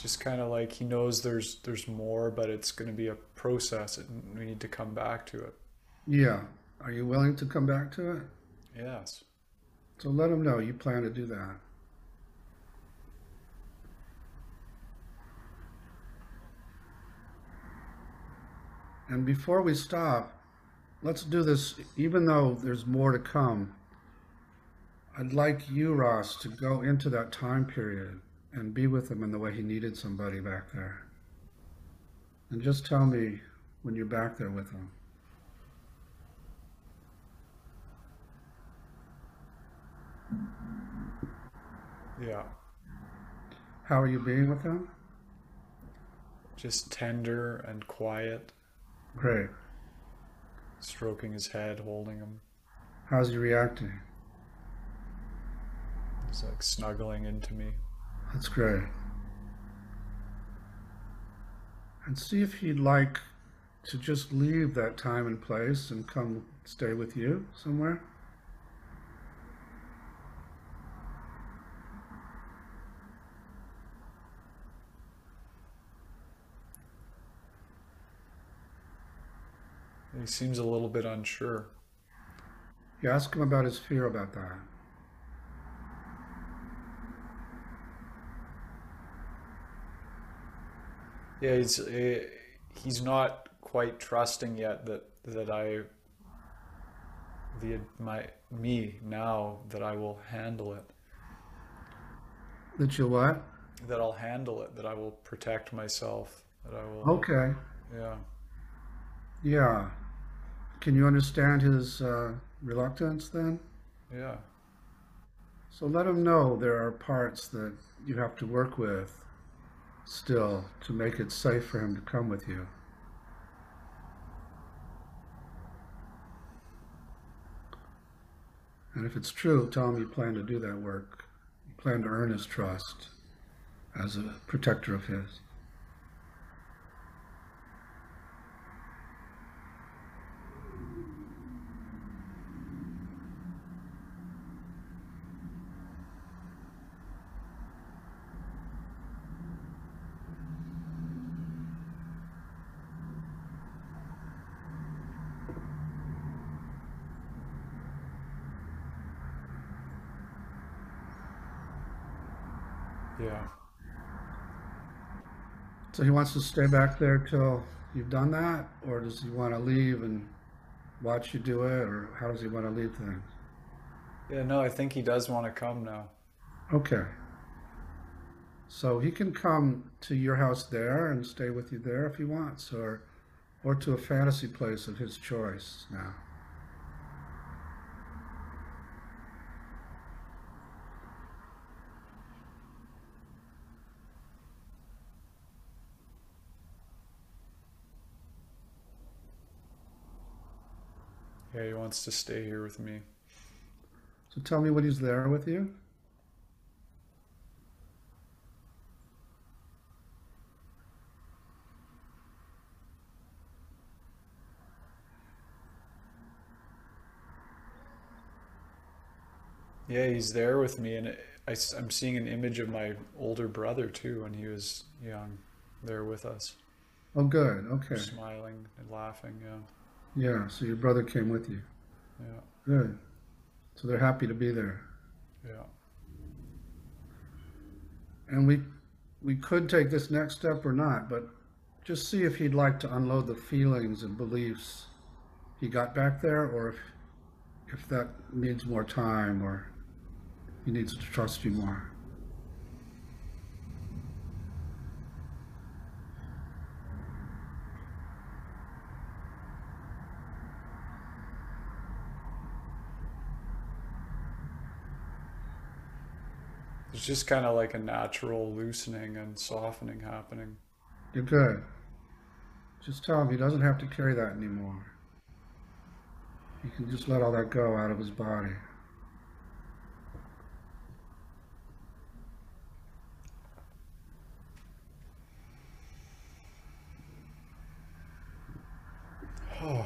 Just 0.00 0.20
kind 0.20 0.40
of 0.40 0.48
like 0.48 0.72
he 0.72 0.84
knows 0.84 1.22
there's 1.22 1.56
there's 1.62 1.86
more, 1.86 2.30
but 2.30 2.48
it's 2.48 2.72
going 2.72 2.90
to 2.90 2.96
be 2.96 3.08
a 3.08 3.14
process, 3.34 3.98
and 3.98 4.38
we 4.38 4.44
need 4.44 4.60
to 4.60 4.68
come 4.68 4.94
back 4.94 5.26
to 5.26 5.38
it. 5.38 5.54
Yeah. 6.06 6.40
Are 6.80 6.90
you 6.90 7.06
willing 7.06 7.36
to 7.36 7.44
come 7.44 7.66
back 7.66 7.92
to 7.92 8.12
it? 8.12 8.22
Yes. 8.76 9.24
So 9.98 10.08
let 10.08 10.30
him 10.30 10.42
know 10.42 10.58
you 10.58 10.72
plan 10.72 11.02
to 11.02 11.10
do 11.10 11.26
that. 11.26 11.56
And 19.08 19.26
before 19.26 19.60
we 19.60 19.74
stop, 19.74 20.40
let's 21.02 21.24
do 21.24 21.42
this, 21.42 21.74
even 21.96 22.24
though 22.24 22.56
there's 22.62 22.86
more 22.86 23.12
to 23.12 23.18
come. 23.18 23.74
I'd 25.18 25.32
like 25.32 25.68
you, 25.68 25.92
Ross, 25.92 26.36
to 26.36 26.48
go 26.48 26.80
into 26.80 27.10
that 27.10 27.32
time 27.32 27.66
period 27.66 28.20
and 28.52 28.74
be 28.74 28.86
with 28.86 29.10
him 29.10 29.22
in 29.22 29.30
the 29.30 29.38
way 29.38 29.54
he 29.54 29.62
needed 29.62 29.96
somebody 29.96 30.40
back 30.40 30.72
there. 30.72 31.02
And 32.50 32.60
just 32.62 32.84
tell 32.84 33.06
me 33.06 33.40
when 33.82 33.94
you're 33.94 34.06
back 34.06 34.36
there 34.36 34.50
with 34.50 34.70
him. 34.72 34.90
Yeah. 42.22 42.42
How 43.84 44.00
are 44.00 44.06
you 44.08 44.20
being 44.20 44.48
with 44.48 44.62
him? 44.62 44.88
Just 46.56 46.92
tender 46.92 47.56
and 47.66 47.86
quiet, 47.86 48.52
Great. 49.16 49.48
stroking 50.80 51.32
his 51.32 51.48
head, 51.48 51.80
holding 51.80 52.18
him. 52.18 52.40
How's 53.06 53.30
he 53.30 53.38
reacting? 53.38 53.92
He's 56.28 56.44
like 56.44 56.62
snuggling 56.62 57.24
into 57.24 57.54
me. 57.54 57.72
That's 58.32 58.48
great. 58.48 58.84
And 62.06 62.18
see 62.18 62.42
if 62.42 62.54
he'd 62.54 62.80
like 62.80 63.20
to 63.84 63.98
just 63.98 64.32
leave 64.32 64.74
that 64.74 64.96
time 64.96 65.26
and 65.26 65.40
place 65.40 65.90
and 65.90 66.06
come 66.06 66.46
stay 66.64 66.92
with 66.92 67.16
you 67.16 67.46
somewhere. 67.54 68.00
He 80.18 80.26
seems 80.26 80.58
a 80.58 80.64
little 80.64 80.88
bit 80.88 81.04
unsure. 81.04 81.66
You 83.00 83.10
ask 83.10 83.34
him 83.34 83.42
about 83.42 83.64
his 83.64 83.78
fear 83.78 84.06
about 84.06 84.32
that. 84.34 84.69
Yeah, 91.40 91.56
he's 91.56 91.80
eh, 91.80 92.20
he's 92.82 93.02
not 93.02 93.48
quite 93.60 93.98
trusting 93.98 94.58
yet 94.58 94.86
that 94.86 95.04
that 95.24 95.50
I 95.50 95.80
the 97.60 97.78
my 97.98 98.26
me 98.50 98.96
now 99.02 99.58
that 99.70 99.82
I 99.82 99.96
will 99.96 100.18
handle 100.28 100.74
it. 100.74 100.84
That 102.78 102.98
you 102.98 103.08
what? 103.08 103.42
That 103.88 104.00
I'll 104.00 104.12
handle 104.12 104.62
it. 104.62 104.76
That 104.76 104.86
I 104.86 104.94
will 104.94 105.12
protect 105.24 105.72
myself. 105.72 106.42
That 106.64 106.76
I 106.76 106.84
will. 106.84 107.10
Okay. 107.14 107.54
Yeah. 107.94 108.14
Yeah. 109.42 109.90
Can 110.80 110.94
you 110.94 111.06
understand 111.06 111.62
his 111.62 112.00
uh, 112.00 112.32
reluctance 112.62 113.28
then? 113.28 113.60
Yeah. 114.12 114.36
So 115.70 115.86
let 115.86 116.06
him 116.06 116.22
know 116.22 116.56
there 116.56 116.84
are 116.84 116.92
parts 116.92 117.48
that 117.48 117.72
you 118.06 118.16
have 118.16 118.36
to 118.36 118.46
work 118.46 118.78
with 118.78 119.24
still 120.10 120.64
to 120.80 120.92
make 120.92 121.20
it 121.20 121.30
safe 121.30 121.64
for 121.66 121.78
him 121.78 121.94
to 121.94 122.00
come 122.00 122.28
with 122.28 122.48
you. 122.48 122.66
And 128.92 129.06
if 129.06 129.16
it's 129.16 129.30
true, 129.30 129.70
tell 129.70 129.88
him 129.90 129.98
you 129.98 130.08
plan 130.08 130.34
to 130.34 130.42
do 130.42 130.58
that 130.58 130.78
work. 130.78 131.24
You 131.68 131.74
plan 131.80 132.02
to 132.02 132.08
earn 132.08 132.32
his 132.32 132.44
trust 132.44 133.06
as 133.96 134.16
a 134.16 134.34
protector 134.48 134.96
of 134.96 135.06
his. 135.06 135.40
Yeah. 163.20 163.48
So 165.92 166.04
he 166.04 166.10
wants 166.10 166.32
to 166.34 166.40
stay 166.40 166.66
back 166.66 166.98
there 166.98 167.18
till 167.18 167.62
you've 167.94 168.10
done 168.10 168.30
that, 168.30 168.66
or 168.86 169.00
does 169.00 169.22
he 169.22 169.28
want 169.28 169.52
to 169.54 169.58
leave 169.58 170.02
and 170.02 170.26
watch 171.02 171.34
you 171.34 171.40
do 171.40 171.64
it, 171.64 171.72
or 171.72 172.10
how 172.18 172.30
does 172.30 172.40
he 172.40 172.48
want 172.48 172.66
to 172.66 172.70
leave 172.70 172.94
things? 172.96 173.22
Yeah. 174.30 174.44
No, 174.44 174.60
I 174.60 174.68
think 174.68 174.92
he 174.92 175.02
does 175.02 175.28
want 175.28 175.46
to 175.46 175.52
come 175.52 175.84
now. 175.84 176.08
Okay. 176.72 177.02
So 178.68 179.00
he 179.00 179.10
can 179.10 179.32
come 179.32 179.90
to 180.02 180.14
your 180.14 180.36
house 180.36 180.64
there 180.64 181.10
and 181.10 181.26
stay 181.26 181.50
with 181.50 181.72
you 181.72 181.78
there 181.78 182.06
if 182.06 182.16
he 182.16 182.24
wants, 182.24 182.72
or 182.72 183.02
or 183.64 183.74
to 183.74 183.92
a 183.92 183.98
fantasy 183.98 184.46
place 184.46 184.86
of 184.86 184.98
his 184.98 185.16
choice 185.18 185.86
now. 185.90 186.14
Yeah, 201.54 201.66
he 201.66 201.74
wants 201.90 202.04
to 202.04 202.12
stay 202.12 202.44
here 202.44 202.62
with 202.62 202.78
me. 202.78 203.00
So 204.32 204.40
tell 204.42 204.60
me 204.60 204.70
what 204.70 204.84
he's 204.84 205.00
there 205.00 205.28
with 205.28 205.48
you. 205.48 205.74
Yeah, 219.88 220.06
he's 220.06 220.32
there 220.32 220.58
with 220.60 220.78
me, 220.78 220.94
and 220.94 221.16
I, 221.48 221.56
am 221.76 221.90
seeing 221.90 222.16
an 222.16 222.28
image 222.28 222.60
of 222.60 222.68
my 222.68 222.92
older 223.18 223.48
brother 223.48 223.88
too 223.88 224.22
when 224.22 224.34
he 224.34 224.46
was 224.46 224.84
young, 225.04 225.38
there 225.82 226.04
with 226.04 226.24
us. 226.24 226.54
Oh, 227.16 227.24
good. 227.24 227.66
Okay. 227.68 227.96
Smiling 227.96 228.68
and 228.78 228.88
laughing. 228.88 229.42
Yeah. 229.44 229.58
Yeah. 230.14 230.46
So 230.46 230.66
your 230.66 230.76
brother 230.76 231.02
came 231.02 231.28
with 231.28 231.50
you. 231.50 231.62
Yeah. 232.20 232.40
Good. 232.64 232.98
So 233.74 233.88
they're 233.88 233.98
happy 233.98 234.26
to 234.26 234.34
be 234.34 234.50
there. 234.50 234.80
Yeah. 235.46 235.64
And 238.28 238.46
we 238.46 238.60
we 239.22 239.36
could 239.36 239.68
take 239.68 239.90
this 239.90 240.10
next 240.10 240.36
step 240.36 240.64
or 240.64 240.72
not, 240.72 241.08
but 241.10 241.28
just 241.84 242.10
see 242.10 242.22
if 242.22 242.36
he'd 242.36 242.54
like 242.54 242.78
to 242.80 242.94
unload 242.94 243.26
the 243.26 243.34
feelings 243.34 244.02
and 244.02 244.16
beliefs 244.16 244.86
he 245.60 245.68
got 245.68 245.94
back 245.94 246.22
there, 246.22 246.46
or 246.46 246.68
if 246.68 246.76
if 247.72 247.88
that 247.88 248.08
needs 248.32 248.66
more 248.66 248.84
time, 248.84 249.42
or 249.42 249.66
he 250.64 250.70
needs 250.72 250.96
to 250.96 251.04
trust 251.04 251.44
you 251.44 251.50
more. 251.52 251.90
It's 266.92 266.99
just 267.10 267.26
kind 267.26 267.44
of 267.44 267.56
like 267.56 267.74
a 267.74 267.78
natural 267.78 268.54
loosening 268.54 269.16
and 269.16 269.36
softening 269.36 269.98
happening. 269.98 270.56
You're 271.12 271.24
good. 271.24 271.60
Just 272.86 273.04
tell 273.04 273.20
him 273.20 273.28
he 273.28 273.36
doesn't 273.36 273.62
have 273.62 273.78
to 273.78 273.86
carry 273.88 274.14
that 274.14 274.36
anymore. 274.36 274.86
He 276.62 276.70
can 276.70 276.88
just 276.88 277.08
let 277.08 277.20
all 277.20 277.32
that 277.32 277.50
go 277.50 277.74
out 277.76 277.90
of 277.90 277.98
his 277.98 278.10
body. 278.10 278.52
Oh. 289.60 289.84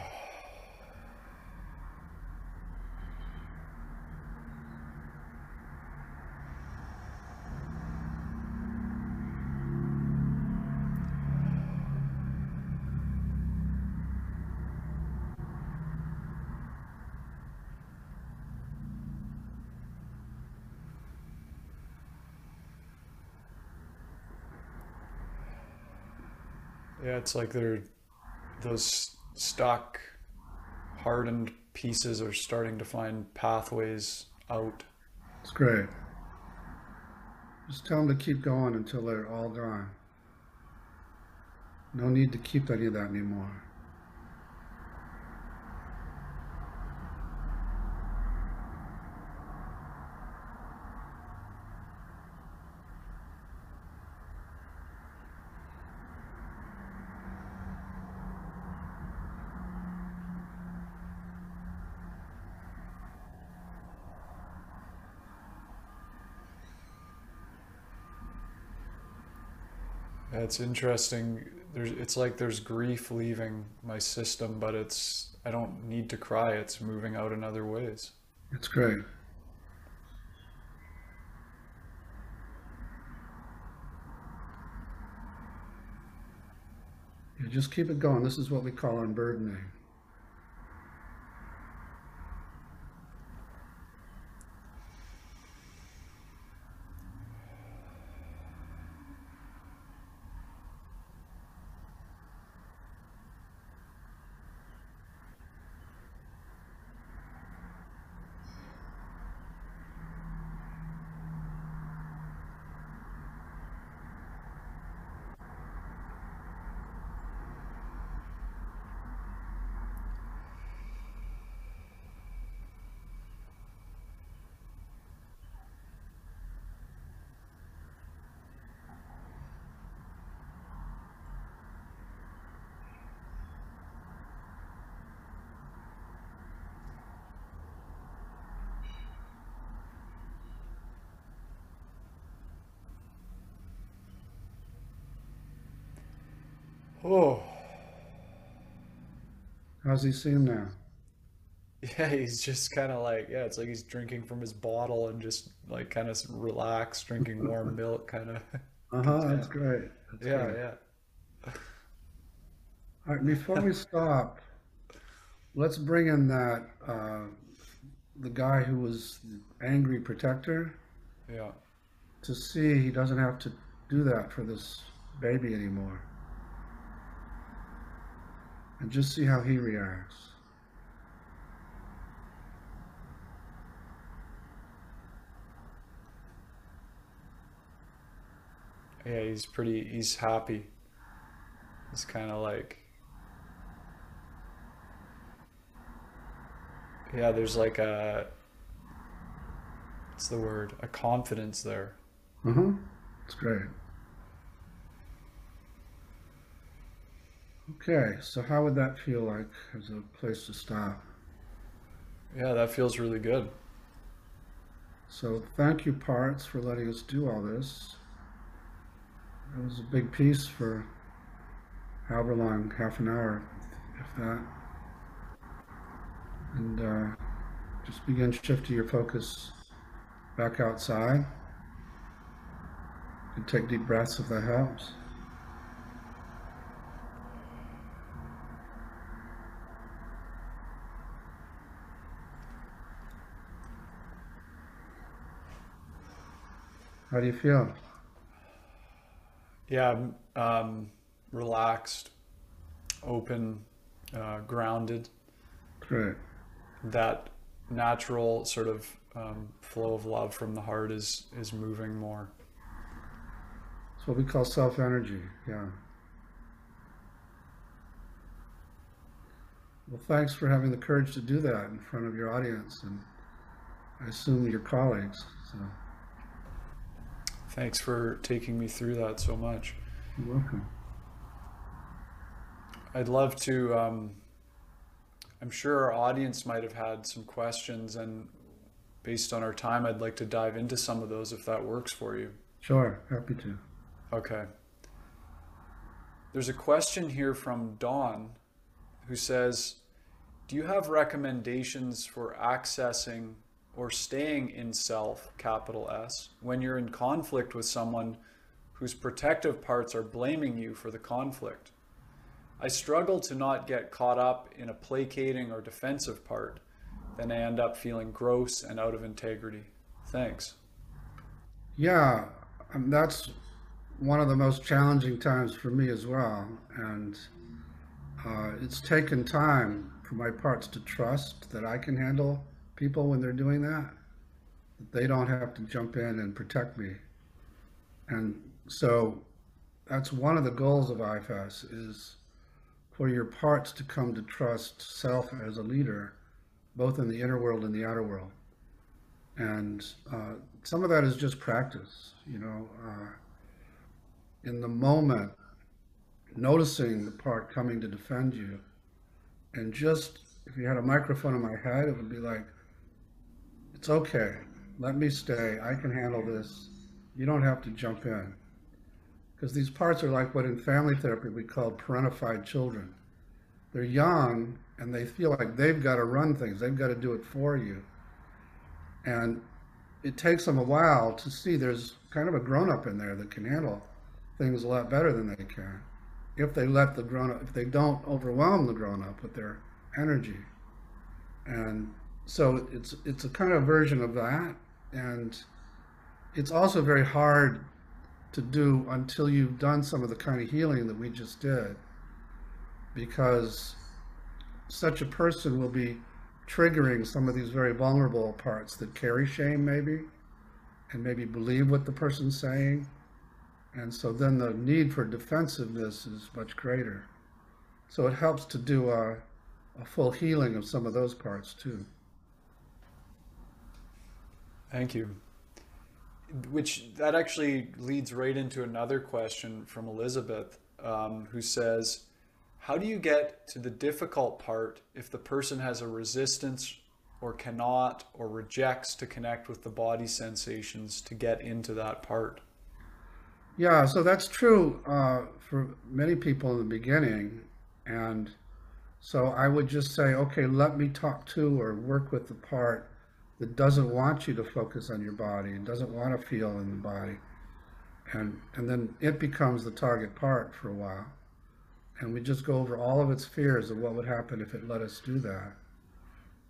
Yeah, 27.15 27.21
it's 27.21 27.37
like 27.37 27.53
they're 27.53 27.83
those 28.63 29.15
stuck, 29.35 30.01
hardened 30.99 31.53
pieces 31.73 32.21
are 32.21 32.33
starting 32.33 32.77
to 32.79 32.85
find 32.85 33.33
pathways 33.35 34.27
out. 34.51 34.83
It's 35.41 35.53
great. 35.53 35.87
Just 37.69 37.87
tell 37.87 38.05
them 38.05 38.09
to 38.19 38.25
keep 38.25 38.43
going 38.43 38.75
until 38.75 39.03
they're 39.03 39.29
all 39.29 39.49
gone. 39.49 39.91
No 41.93 42.09
need 42.09 42.33
to 42.33 42.39
keep 42.39 42.69
any 42.69 42.87
of 42.87 42.95
that 42.95 43.11
anymore. 43.11 43.63
It's 70.45 70.61
interesting. 70.61 71.43
There's, 71.73 71.91
it's 71.93 72.17
like 72.17 72.37
there's 72.37 72.61
grief 72.61 73.11
leaving 73.11 73.65
my 73.83 73.99
system, 73.99 74.59
but 74.61 74.75
it's 74.75 75.35
I 75.45 75.51
don't 75.51 75.89
need 75.89 76.11
to 76.11 76.17
cry. 76.17 76.53
It's 76.53 76.81
moving 76.81 77.17
out 77.17 77.33
in 77.33 77.43
other 77.43 77.65
ways. 77.67 78.13
It's 78.53 78.69
great. 78.69 78.99
Yeah, 87.41 87.49
just 87.49 87.75
keep 87.75 87.91
it 87.91 87.99
going. 87.99 88.23
This 88.23 88.39
is 88.39 88.51
what 88.51 88.63
we 88.63 88.71
call 88.71 89.01
unburdening. 89.01 89.59
Oh, 147.05 147.43
How's 149.85 150.03
he 150.03 150.11
seem 150.11 150.45
now? 150.45 150.69
yeah, 151.99 152.09
he's 152.09 152.41
just 152.41 152.73
kind 152.73 152.91
of 152.91 153.03
like, 153.03 153.29
yeah, 153.31 153.45
it's 153.45 153.59
like 153.59 153.69
he's 153.69 153.83
drinking 153.83 154.23
from 154.23 154.41
his 154.41 154.53
bottle 154.53 155.09
and 155.09 155.21
just 155.21 155.51
like 155.69 155.91
kind 155.91 156.09
of 156.09 156.19
relaxed, 156.31 157.07
drinking 157.07 157.45
warm 157.47 157.77
milk, 157.77 158.09
kind 158.09 158.31
of 158.31 158.43
Uh-huh, 158.93 159.25
that's 159.29 159.47
great. 159.47 159.91
That's 160.11 160.27
Yeah, 160.27 160.33
great. 160.33 160.57
yeah. 160.57 160.75
All 163.07 163.15
right, 163.15 163.25
before 163.25 163.61
we 163.61 163.73
stop, 163.75 164.41
let's 165.55 165.79
bring 165.79 166.09
in 166.09 166.29
that 166.29 166.67
uh, 166.87 167.23
the 168.21 168.31
guy 168.31 168.63
who 168.63 168.81
was 168.81 169.21
the 169.25 169.41
angry 169.67 170.01
protector 170.01 170.75
Yeah. 171.29 171.53
to 172.23 172.35
see 172.35 172.81
he 172.83 172.91
doesn't 172.91 173.19
have 173.19 173.39
to 173.39 173.53
do 173.89 174.03
that 174.05 174.33
for 174.33 174.43
this 174.43 174.83
baby 175.21 175.55
anymore. 175.55 176.01
And 178.85 178.93
just 178.93 179.15
see 179.15 179.25
how 179.25 179.41
he 179.41 179.57
reacts. 179.57 180.15
Yeah, 189.07 189.23
he's 189.23 189.47
pretty, 189.47 189.85
he's 189.85 190.17
happy. 190.17 190.67
He's 191.93 192.05
kind 192.05 192.31
of 192.31 192.43
like, 192.43 192.77
yeah, 197.17 197.33
there's 197.33 197.57
like 197.57 197.79
a, 197.79 198.27
what's 200.13 200.29
the 200.29 200.37
word? 200.37 200.75
A 200.83 200.89
confidence 200.89 201.63
there. 201.63 201.95
Uh-huh. 202.47 202.73
It's 203.25 203.35
great. 203.35 203.63
Okay, 207.71 208.17
so 208.21 208.43
how 208.43 208.63
would 208.63 208.75
that 208.75 208.99
feel 208.99 209.23
like 209.23 209.49
as 209.75 209.89
a 209.89 210.03
place 210.19 210.45
to 210.47 210.53
stop? 210.53 211.03
Yeah, 212.37 212.53
that 212.53 212.71
feels 212.71 212.99
really 212.99 213.19
good. 213.19 213.49
So 215.09 215.43
thank 215.57 215.87
you, 215.87 215.95
parts, 215.95 216.45
for 216.45 216.61
letting 216.61 216.89
us 216.91 217.01
do 217.01 217.27
all 217.27 217.41
this. 217.41 217.97
It 219.57 219.65
was 219.65 219.79
a 219.79 219.83
big 219.83 220.13
piece 220.13 220.47
for 220.47 220.85
however 222.07 222.35
long, 222.35 222.71
half 222.77 223.01
an 223.01 223.09
hour, 223.09 223.43
if 223.99 224.07
that. 224.19 224.41
And 226.57 226.81
uh, 226.81 227.17
just 227.87 228.05
begin 228.05 228.31
shifting 228.31 228.77
your 228.77 228.89
focus 228.89 229.53
back 230.37 230.61
outside. 230.61 231.25
And 233.37 233.49
take 233.49 233.69
deep 233.69 233.87
breaths 233.87 234.19
if 234.21 234.29
that 234.29 234.43
helps. 234.43 234.93
How 247.15 247.21
do 247.21 247.27
you 247.29 247.33
feel? 247.33 247.73
Yeah, 249.69 249.97
um, 250.35 250.91
relaxed, 251.31 252.11
open, 253.05 253.61
uh, 254.13 254.41
grounded. 254.41 255.09
Great. 255.79 256.17
That 256.83 257.31
natural 257.71 258.45
sort 258.45 258.67
of 258.67 258.89
um, 259.15 259.47
flow 259.61 259.95
of 259.95 260.07
love 260.07 260.35
from 260.35 260.57
the 260.57 260.61
heart 260.61 260.91
is 260.91 261.27
is 261.39 261.53
moving 261.53 261.95
more. 261.95 262.29
It's 263.97 264.09
what 264.09 264.17
we 264.17 264.25
call 264.25 264.45
self 264.45 264.81
energy. 264.81 265.21
Yeah. 265.47 265.67
Well, 269.87 270.01
thanks 270.09 270.35
for 270.35 270.49
having 270.49 270.73
the 270.73 270.77
courage 270.77 271.15
to 271.15 271.21
do 271.21 271.39
that 271.43 271.67
in 271.67 271.79
front 271.79 272.07
of 272.07 272.17
your 272.17 272.35
audience 272.35 272.83
and 272.83 272.99
I 274.01 274.09
assume 274.09 274.51
your 274.51 274.59
colleagues. 274.59 275.25
So. 275.53 275.59
Thanks 277.55 277.79
for 277.79 278.19
taking 278.25 278.59
me 278.59 278.67
through 278.67 278.97
that 278.97 279.21
so 279.21 279.37
much. 279.37 279.75
You're 280.19 280.35
welcome. 280.35 280.67
I'd 282.93 283.09
love 283.09 283.37
to. 283.43 283.79
Um, 283.79 284.11
I'm 285.41 285.51
sure 285.51 285.85
our 285.85 285.93
audience 285.93 286.45
might 286.45 286.65
have 286.65 286.73
had 286.73 287.07
some 287.07 287.23
questions, 287.23 287.95
and 287.95 288.27
based 289.05 289.33
on 289.33 289.45
our 289.45 289.55
time, 289.55 289.87
I'd 289.87 290.01
like 290.01 290.17
to 290.17 290.25
dive 290.25 290.57
into 290.57 290.77
some 290.77 291.01
of 291.01 291.11
those 291.11 291.33
if 291.33 291.45
that 291.45 291.65
works 291.65 291.93
for 291.93 292.17
you. 292.17 292.33
Sure, 292.59 292.99
happy 293.09 293.35
to. 293.35 293.57
Okay. 294.13 294.45
There's 296.33 296.49
a 296.49 296.55
question 296.55 297.11
here 297.11 297.35
from 297.35 297.77
Dawn 297.79 298.31
who 299.07 299.15
says 299.15 299.77
Do 300.49 300.57
you 300.57 300.65
have 300.65 300.89
recommendations 300.89 302.05
for 302.05 302.37
accessing 302.43 303.35
or 303.77 303.91
staying 303.91 304.51
in 304.51 304.73
self, 304.73 305.37
capital 305.39 305.91
S, 305.91 306.31
when 306.41 306.63
you're 306.63 306.79
in 306.79 306.89
conflict 306.89 307.55
with 307.55 307.67
someone 307.67 308.17
whose 308.73 308.95
protective 308.95 309.63
parts 309.63 309.95
are 309.95 310.03
blaming 310.03 310.57
you 310.57 310.75
for 310.75 310.91
the 310.91 310.99
conflict. 310.99 311.71
I 312.61 312.69
struggle 312.69 313.21
to 313.21 313.35
not 313.35 313.67
get 313.67 313.91
caught 313.91 314.19
up 314.19 314.49
in 314.57 314.69
a 314.69 314.75
placating 314.75 315.53
or 315.53 315.61
defensive 315.61 316.25
part, 316.25 316.61
then 317.17 317.31
I 317.31 317.37
end 317.37 317.61
up 317.61 317.77
feeling 317.77 318.11
gross 318.11 318.63
and 318.63 318.81
out 318.81 318.95
of 318.95 319.05
integrity. 319.05 319.65
Thanks. 320.09 320.55
Yeah, 321.77 322.27
um, 322.75 322.91
that's 322.91 323.31
one 323.99 324.21
of 324.21 324.29
the 324.29 324.37
most 324.37 324.65
challenging 324.65 325.19
times 325.19 325.55
for 325.55 325.71
me 325.71 325.89
as 325.89 326.07
well. 326.07 326.49
And 326.77 327.19
uh, 328.25 328.53
it's 328.63 328.81
taken 328.81 329.25
time 329.25 329.93
for 330.03 330.15
my 330.15 330.31
parts 330.31 330.67
to 330.69 330.81
trust 330.81 331.51
that 331.51 331.65
I 331.65 331.79
can 331.79 331.97
handle 331.97 332.45
people 332.77 333.09
when 333.09 333.21
they're 333.21 333.33
doing 333.33 333.63
that. 333.63 333.91
They 334.93 335.07
don't 335.07 335.29
have 335.29 335.55
to 335.55 335.63
jump 335.63 335.97
in 335.97 336.19
and 336.19 336.35
protect 336.35 336.77
me. 336.77 336.93
And 338.09 338.41
so 338.69 339.23
that's 339.87 340.13
one 340.13 340.37
of 340.37 340.45
the 340.45 340.51
goals 340.51 340.91
of 340.91 341.01
IFS 341.01 341.65
is 341.65 342.17
for 342.91 343.09
your 343.09 343.25
parts 343.25 343.73
to 343.73 343.85
come 343.85 344.15
to 344.15 344.23
trust 344.23 344.81
self 344.99 345.31
as 345.47 345.59
a 345.59 345.63
leader, 345.63 346.15
both 346.77 346.99
in 346.99 347.09
the 347.09 347.21
inner 347.21 347.39
world 347.39 347.65
and 347.65 347.75
the 347.75 347.85
outer 347.85 348.03
world. 348.03 348.31
And 349.37 349.85
uh, 350.13 350.35
some 350.63 350.85
of 350.85 350.91
that 350.91 351.03
is 351.03 351.17
just 351.17 351.41
practice, 351.41 352.13
you 352.27 352.39
know, 352.39 352.69
uh, 352.87 353.07
in 354.45 354.61
the 354.61 354.69
moment, 354.69 355.33
noticing 356.37 357.05
the 357.05 357.11
part 357.11 357.53
coming 357.53 357.81
to 357.81 357.89
defend 357.89 358.35
you. 358.35 358.61
And 359.55 359.73
just, 359.73 360.19
if 360.47 360.57
you 360.57 360.67
had 360.67 360.77
a 360.77 360.83
microphone 360.83 361.35
in 361.35 361.43
my 361.43 361.57
head, 361.57 361.89
it 361.89 361.97
would 361.97 362.09
be 362.09 362.19
like, 362.19 362.47
it's 363.85 363.91
okay. 363.91 364.37
Let 364.81 364.97
me 364.97 365.11
stay. 365.11 365.59
I 365.63 365.75
can 365.75 365.93
handle 365.93 366.25
this. 366.25 366.69
You 367.15 367.27
don't 367.27 367.43
have 367.43 367.61
to 367.65 367.69
jump 367.69 368.07
in. 368.07 368.35
Because 369.35 369.53
these 369.53 369.69
parts 369.69 370.03
are 370.03 370.09
like 370.09 370.35
what 370.35 370.47
in 370.47 370.59
family 370.59 370.95
therapy 370.95 371.29
we 371.29 371.43
call 371.43 371.71
parentified 371.71 372.47
children. 372.47 372.95
They're 373.75 373.85
young 373.85 374.59
and 374.79 374.95
they 374.95 375.05
feel 375.05 375.37
like 375.39 375.55
they've 375.55 375.83
got 375.83 375.97
to 375.97 376.05
run 376.05 376.35
things, 376.35 376.61
they've 376.61 376.75
got 376.75 376.89
to 376.89 376.95
do 376.95 377.13
it 377.13 377.27
for 377.27 377.59
you. 377.59 377.83
And 379.05 379.43
it 380.03 380.17
takes 380.17 380.47
them 380.47 380.57
a 380.57 380.63
while 380.63 381.13
to 381.17 381.31
see 381.31 381.59
there's 381.59 381.97
kind 382.09 382.27
of 382.27 382.35
a 382.35 382.41
grown 382.41 382.71
up 382.71 382.87
in 382.87 382.97
there 382.97 383.15
that 383.17 383.31
can 383.31 383.45
handle 383.45 383.83
things 384.39 384.65
a 384.65 384.69
lot 384.69 384.89
better 384.89 385.13
than 385.13 385.29
they 385.29 385.45
can 385.45 385.83
if 386.39 386.55
they 386.55 386.67
let 386.67 386.97
the 386.97 387.03
grown 387.03 387.33
up, 387.33 387.43
if 387.43 387.53
they 387.53 387.67
don't 387.67 388.03
overwhelm 388.09 388.67
the 388.67 388.73
grown 388.73 389.03
up 389.03 389.23
with 389.23 389.35
their 389.35 389.59
energy. 389.99 390.39
And 391.45 391.93
so 392.27 392.67
it's 392.73 392.95
it's 393.05 393.25
a 393.25 393.29
kind 393.29 393.53
of 393.53 393.65
version 393.65 394.03
of 394.03 394.15
that, 394.15 394.55
and 394.93 395.37
it's 396.35 396.51
also 396.51 396.83
very 396.83 397.05
hard 397.05 397.65
to 398.33 398.41
do 398.41 398.85
until 398.91 399.29
you've 399.29 399.59
done 399.59 399.83
some 399.83 400.03
of 400.03 400.09
the 400.09 400.17
kind 400.17 400.41
of 400.41 400.51
healing 400.51 400.87
that 400.87 400.99
we 400.99 401.09
just 401.11 401.41
did, 401.41 401.77
because 402.95 403.77
such 404.69 405.03
a 405.03 405.07
person 405.07 405.61
will 405.61 405.69
be 405.69 405.97
triggering 406.49 407.07
some 407.07 407.29
of 407.29 407.35
these 407.35 407.51
very 407.51 407.73
vulnerable 407.73 408.33
parts 408.35 408.77
that 408.77 408.95
carry 408.95 409.27
shame 409.27 409.65
maybe 409.65 410.01
and 410.93 411.03
maybe 411.03 411.25
believe 411.25 411.71
what 411.71 411.87
the 411.87 411.93
person's 411.93 412.39
saying 412.39 412.87
and 413.77 413.93
so 413.93 414.13
then 414.13 414.39
the 414.39 414.51
need 414.51 414.93
for 414.93 415.05
defensiveness 415.05 416.07
is 416.07 416.31
much 416.37 416.55
greater. 416.55 417.07
So 417.89 418.07
it 418.07 418.15
helps 418.15 418.45
to 418.47 418.59
do 418.59 418.91
a, 418.91 419.17
a 419.81 419.85
full 419.85 420.13
healing 420.13 420.55
of 420.55 420.65
some 420.65 420.87
of 420.87 420.93
those 420.93 421.15
parts 421.15 421.55
too 421.55 421.85
Thank 424.75 424.93
you. 424.93 425.15
Which 426.51 426.93
that 426.97 427.15
actually 427.15 427.69
leads 427.79 428.13
right 428.13 428.37
into 428.37 428.65
another 428.65 428.99
question 428.99 429.65
from 429.67 429.87
Elizabeth, 429.87 430.59
um, 430.83 431.29
who 431.31 431.41
says, 431.41 432.07
How 432.59 432.77
do 432.77 432.85
you 432.85 432.99
get 432.99 433.47
to 433.49 433.61
the 433.61 433.71
difficult 433.71 434.41
part 434.41 434.81
if 434.93 435.09
the 435.09 435.19
person 435.19 435.61
has 435.61 435.81
a 435.81 435.87
resistance 435.87 436.77
or 437.21 437.35
cannot 437.35 438.03
or 438.15 438.27
rejects 438.27 438.97
to 438.97 439.07
connect 439.07 439.49
with 439.49 439.63
the 439.63 439.71
body 439.71 440.09
sensations 440.09 441.01
to 441.03 441.15
get 441.15 441.41
into 441.41 441.73
that 441.75 442.03
part? 442.03 442.41
Yeah, 443.57 443.87
so 443.87 444.03
that's 444.03 444.27
true 444.27 444.83
uh, 444.89 445.27
for 445.39 445.77
many 445.89 446.17
people 446.17 446.51
in 446.51 446.59
the 446.59 446.65
beginning. 446.65 447.43
And 447.87 448.29
so 448.99 449.27
I 449.27 449.47
would 449.47 449.69
just 449.69 449.95
say, 449.95 450.15
okay, 450.15 450.47
let 450.47 450.77
me 450.77 450.89
talk 450.89 451.27
to 451.27 451.61
or 451.61 451.77
work 451.77 452.11
with 452.11 452.27
the 452.27 452.35
part 452.35 452.91
that 453.39 453.57
doesn't 453.57 453.91
want 453.91 454.29
you 454.29 454.35
to 454.35 454.45
focus 454.45 454.91
on 454.91 455.03
your 455.03 455.13
body 455.13 455.51
and 455.51 455.67
doesn't 455.67 455.91
want 455.91 456.19
to 456.19 456.27
feel 456.27 456.51
in 456.61 456.71
the 456.71 456.77
body. 456.77 457.17
And, 458.13 458.41
and 458.55 458.69
then 458.69 458.95
it 459.01 459.19
becomes 459.19 459.65
the 459.65 459.71
target 459.71 460.15
part 460.15 460.55
for 460.55 460.69
a 460.69 460.75
while. 460.75 461.07
And 462.01 462.13
we 462.13 462.21
just 462.21 462.45
go 462.45 462.59
over 462.59 462.77
all 462.77 463.01
of 463.01 463.11
its 463.11 463.25
fears 463.25 463.71
of 463.71 463.79
what 463.79 463.95
would 463.95 464.07
happen 464.07 464.41
if 464.41 464.55
it 464.55 464.69
let 464.69 464.83
us 464.83 465.01
do 465.05 465.19
that. 465.21 465.53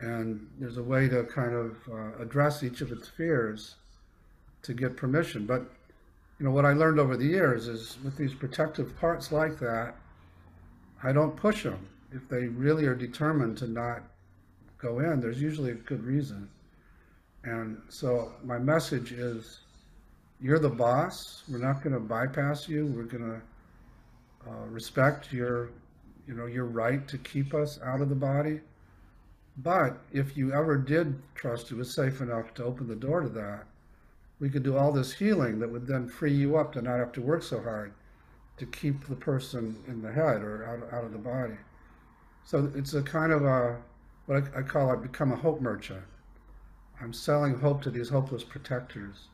And 0.00 0.46
there's 0.58 0.76
a 0.76 0.82
way 0.82 1.08
to 1.08 1.24
kind 1.24 1.54
of 1.54 1.76
uh, 1.90 2.22
address 2.22 2.62
each 2.62 2.80
of 2.80 2.92
its 2.92 3.08
fears 3.08 3.76
to 4.62 4.74
get 4.74 4.96
permission. 4.96 5.46
But, 5.46 5.62
you 6.38 6.44
know, 6.44 6.50
what 6.50 6.66
I 6.66 6.72
learned 6.72 6.98
over 6.98 7.16
the 7.16 7.26
years 7.26 7.68
is 7.68 7.96
with 8.04 8.16
these 8.16 8.34
protective 8.34 8.98
parts 8.98 9.32
like 9.32 9.58
that, 9.60 9.94
I 11.02 11.12
don't 11.12 11.36
push 11.36 11.62
them. 11.62 11.88
If 12.12 12.28
they 12.28 12.46
really 12.46 12.86
are 12.86 12.94
determined 12.94 13.58
to 13.58 13.66
not 13.66 14.02
go 14.78 14.98
in, 15.00 15.20
there's 15.20 15.40
usually 15.40 15.70
a 15.70 15.74
good 15.74 16.04
reason. 16.04 16.48
And 17.44 17.80
so 17.88 18.32
my 18.42 18.58
message 18.58 19.12
is, 19.12 19.60
you're 20.40 20.58
the 20.58 20.68
boss. 20.68 21.44
We're 21.48 21.58
not 21.58 21.82
going 21.82 21.94
to 21.94 22.00
bypass 22.00 22.68
you. 22.68 22.86
We're 22.86 23.04
going 23.04 23.40
to 23.40 24.50
uh, 24.50 24.66
respect 24.66 25.32
your, 25.32 25.70
you 26.26 26.34
know, 26.34 26.46
your 26.46 26.64
right 26.64 27.06
to 27.08 27.18
keep 27.18 27.54
us 27.54 27.78
out 27.84 28.00
of 28.00 28.08
the 28.08 28.14
body. 28.14 28.60
But 29.58 29.98
if 30.12 30.36
you 30.36 30.52
ever 30.52 30.76
did 30.76 31.22
trust 31.34 31.70
it 31.70 31.76
was 31.76 31.94
safe 31.94 32.20
enough 32.20 32.54
to 32.54 32.64
open 32.64 32.88
the 32.88 32.96
door 32.96 33.20
to 33.20 33.28
that, 33.30 33.66
we 34.40 34.50
could 34.50 34.64
do 34.64 34.76
all 34.76 34.90
this 34.90 35.12
healing 35.12 35.60
that 35.60 35.70
would 35.70 35.86
then 35.86 36.08
free 36.08 36.34
you 36.34 36.56
up 36.56 36.72
to 36.72 36.82
not 36.82 36.98
have 36.98 37.12
to 37.12 37.22
work 37.22 37.42
so 37.42 37.62
hard 37.62 37.92
to 38.56 38.66
keep 38.66 39.06
the 39.06 39.14
person 39.14 39.76
in 39.86 40.02
the 40.02 40.12
head 40.12 40.42
or 40.42 40.64
out, 40.66 40.92
out 40.92 41.04
of 41.04 41.12
the 41.12 41.18
body. 41.18 41.56
So 42.44 42.70
it's 42.74 42.94
a 42.94 43.02
kind 43.02 43.32
of 43.32 43.44
a 43.44 43.80
what 44.26 44.42
I, 44.54 44.58
I 44.58 44.62
call 44.62 44.92
it 44.92 45.02
become 45.02 45.32
a 45.32 45.36
hope 45.36 45.60
merchant. 45.60 46.02
I'm 47.00 47.12
selling 47.12 47.58
hope 47.58 47.82
to 47.82 47.90
these 47.90 48.08
hopeless 48.08 48.44
protectors 48.44 49.28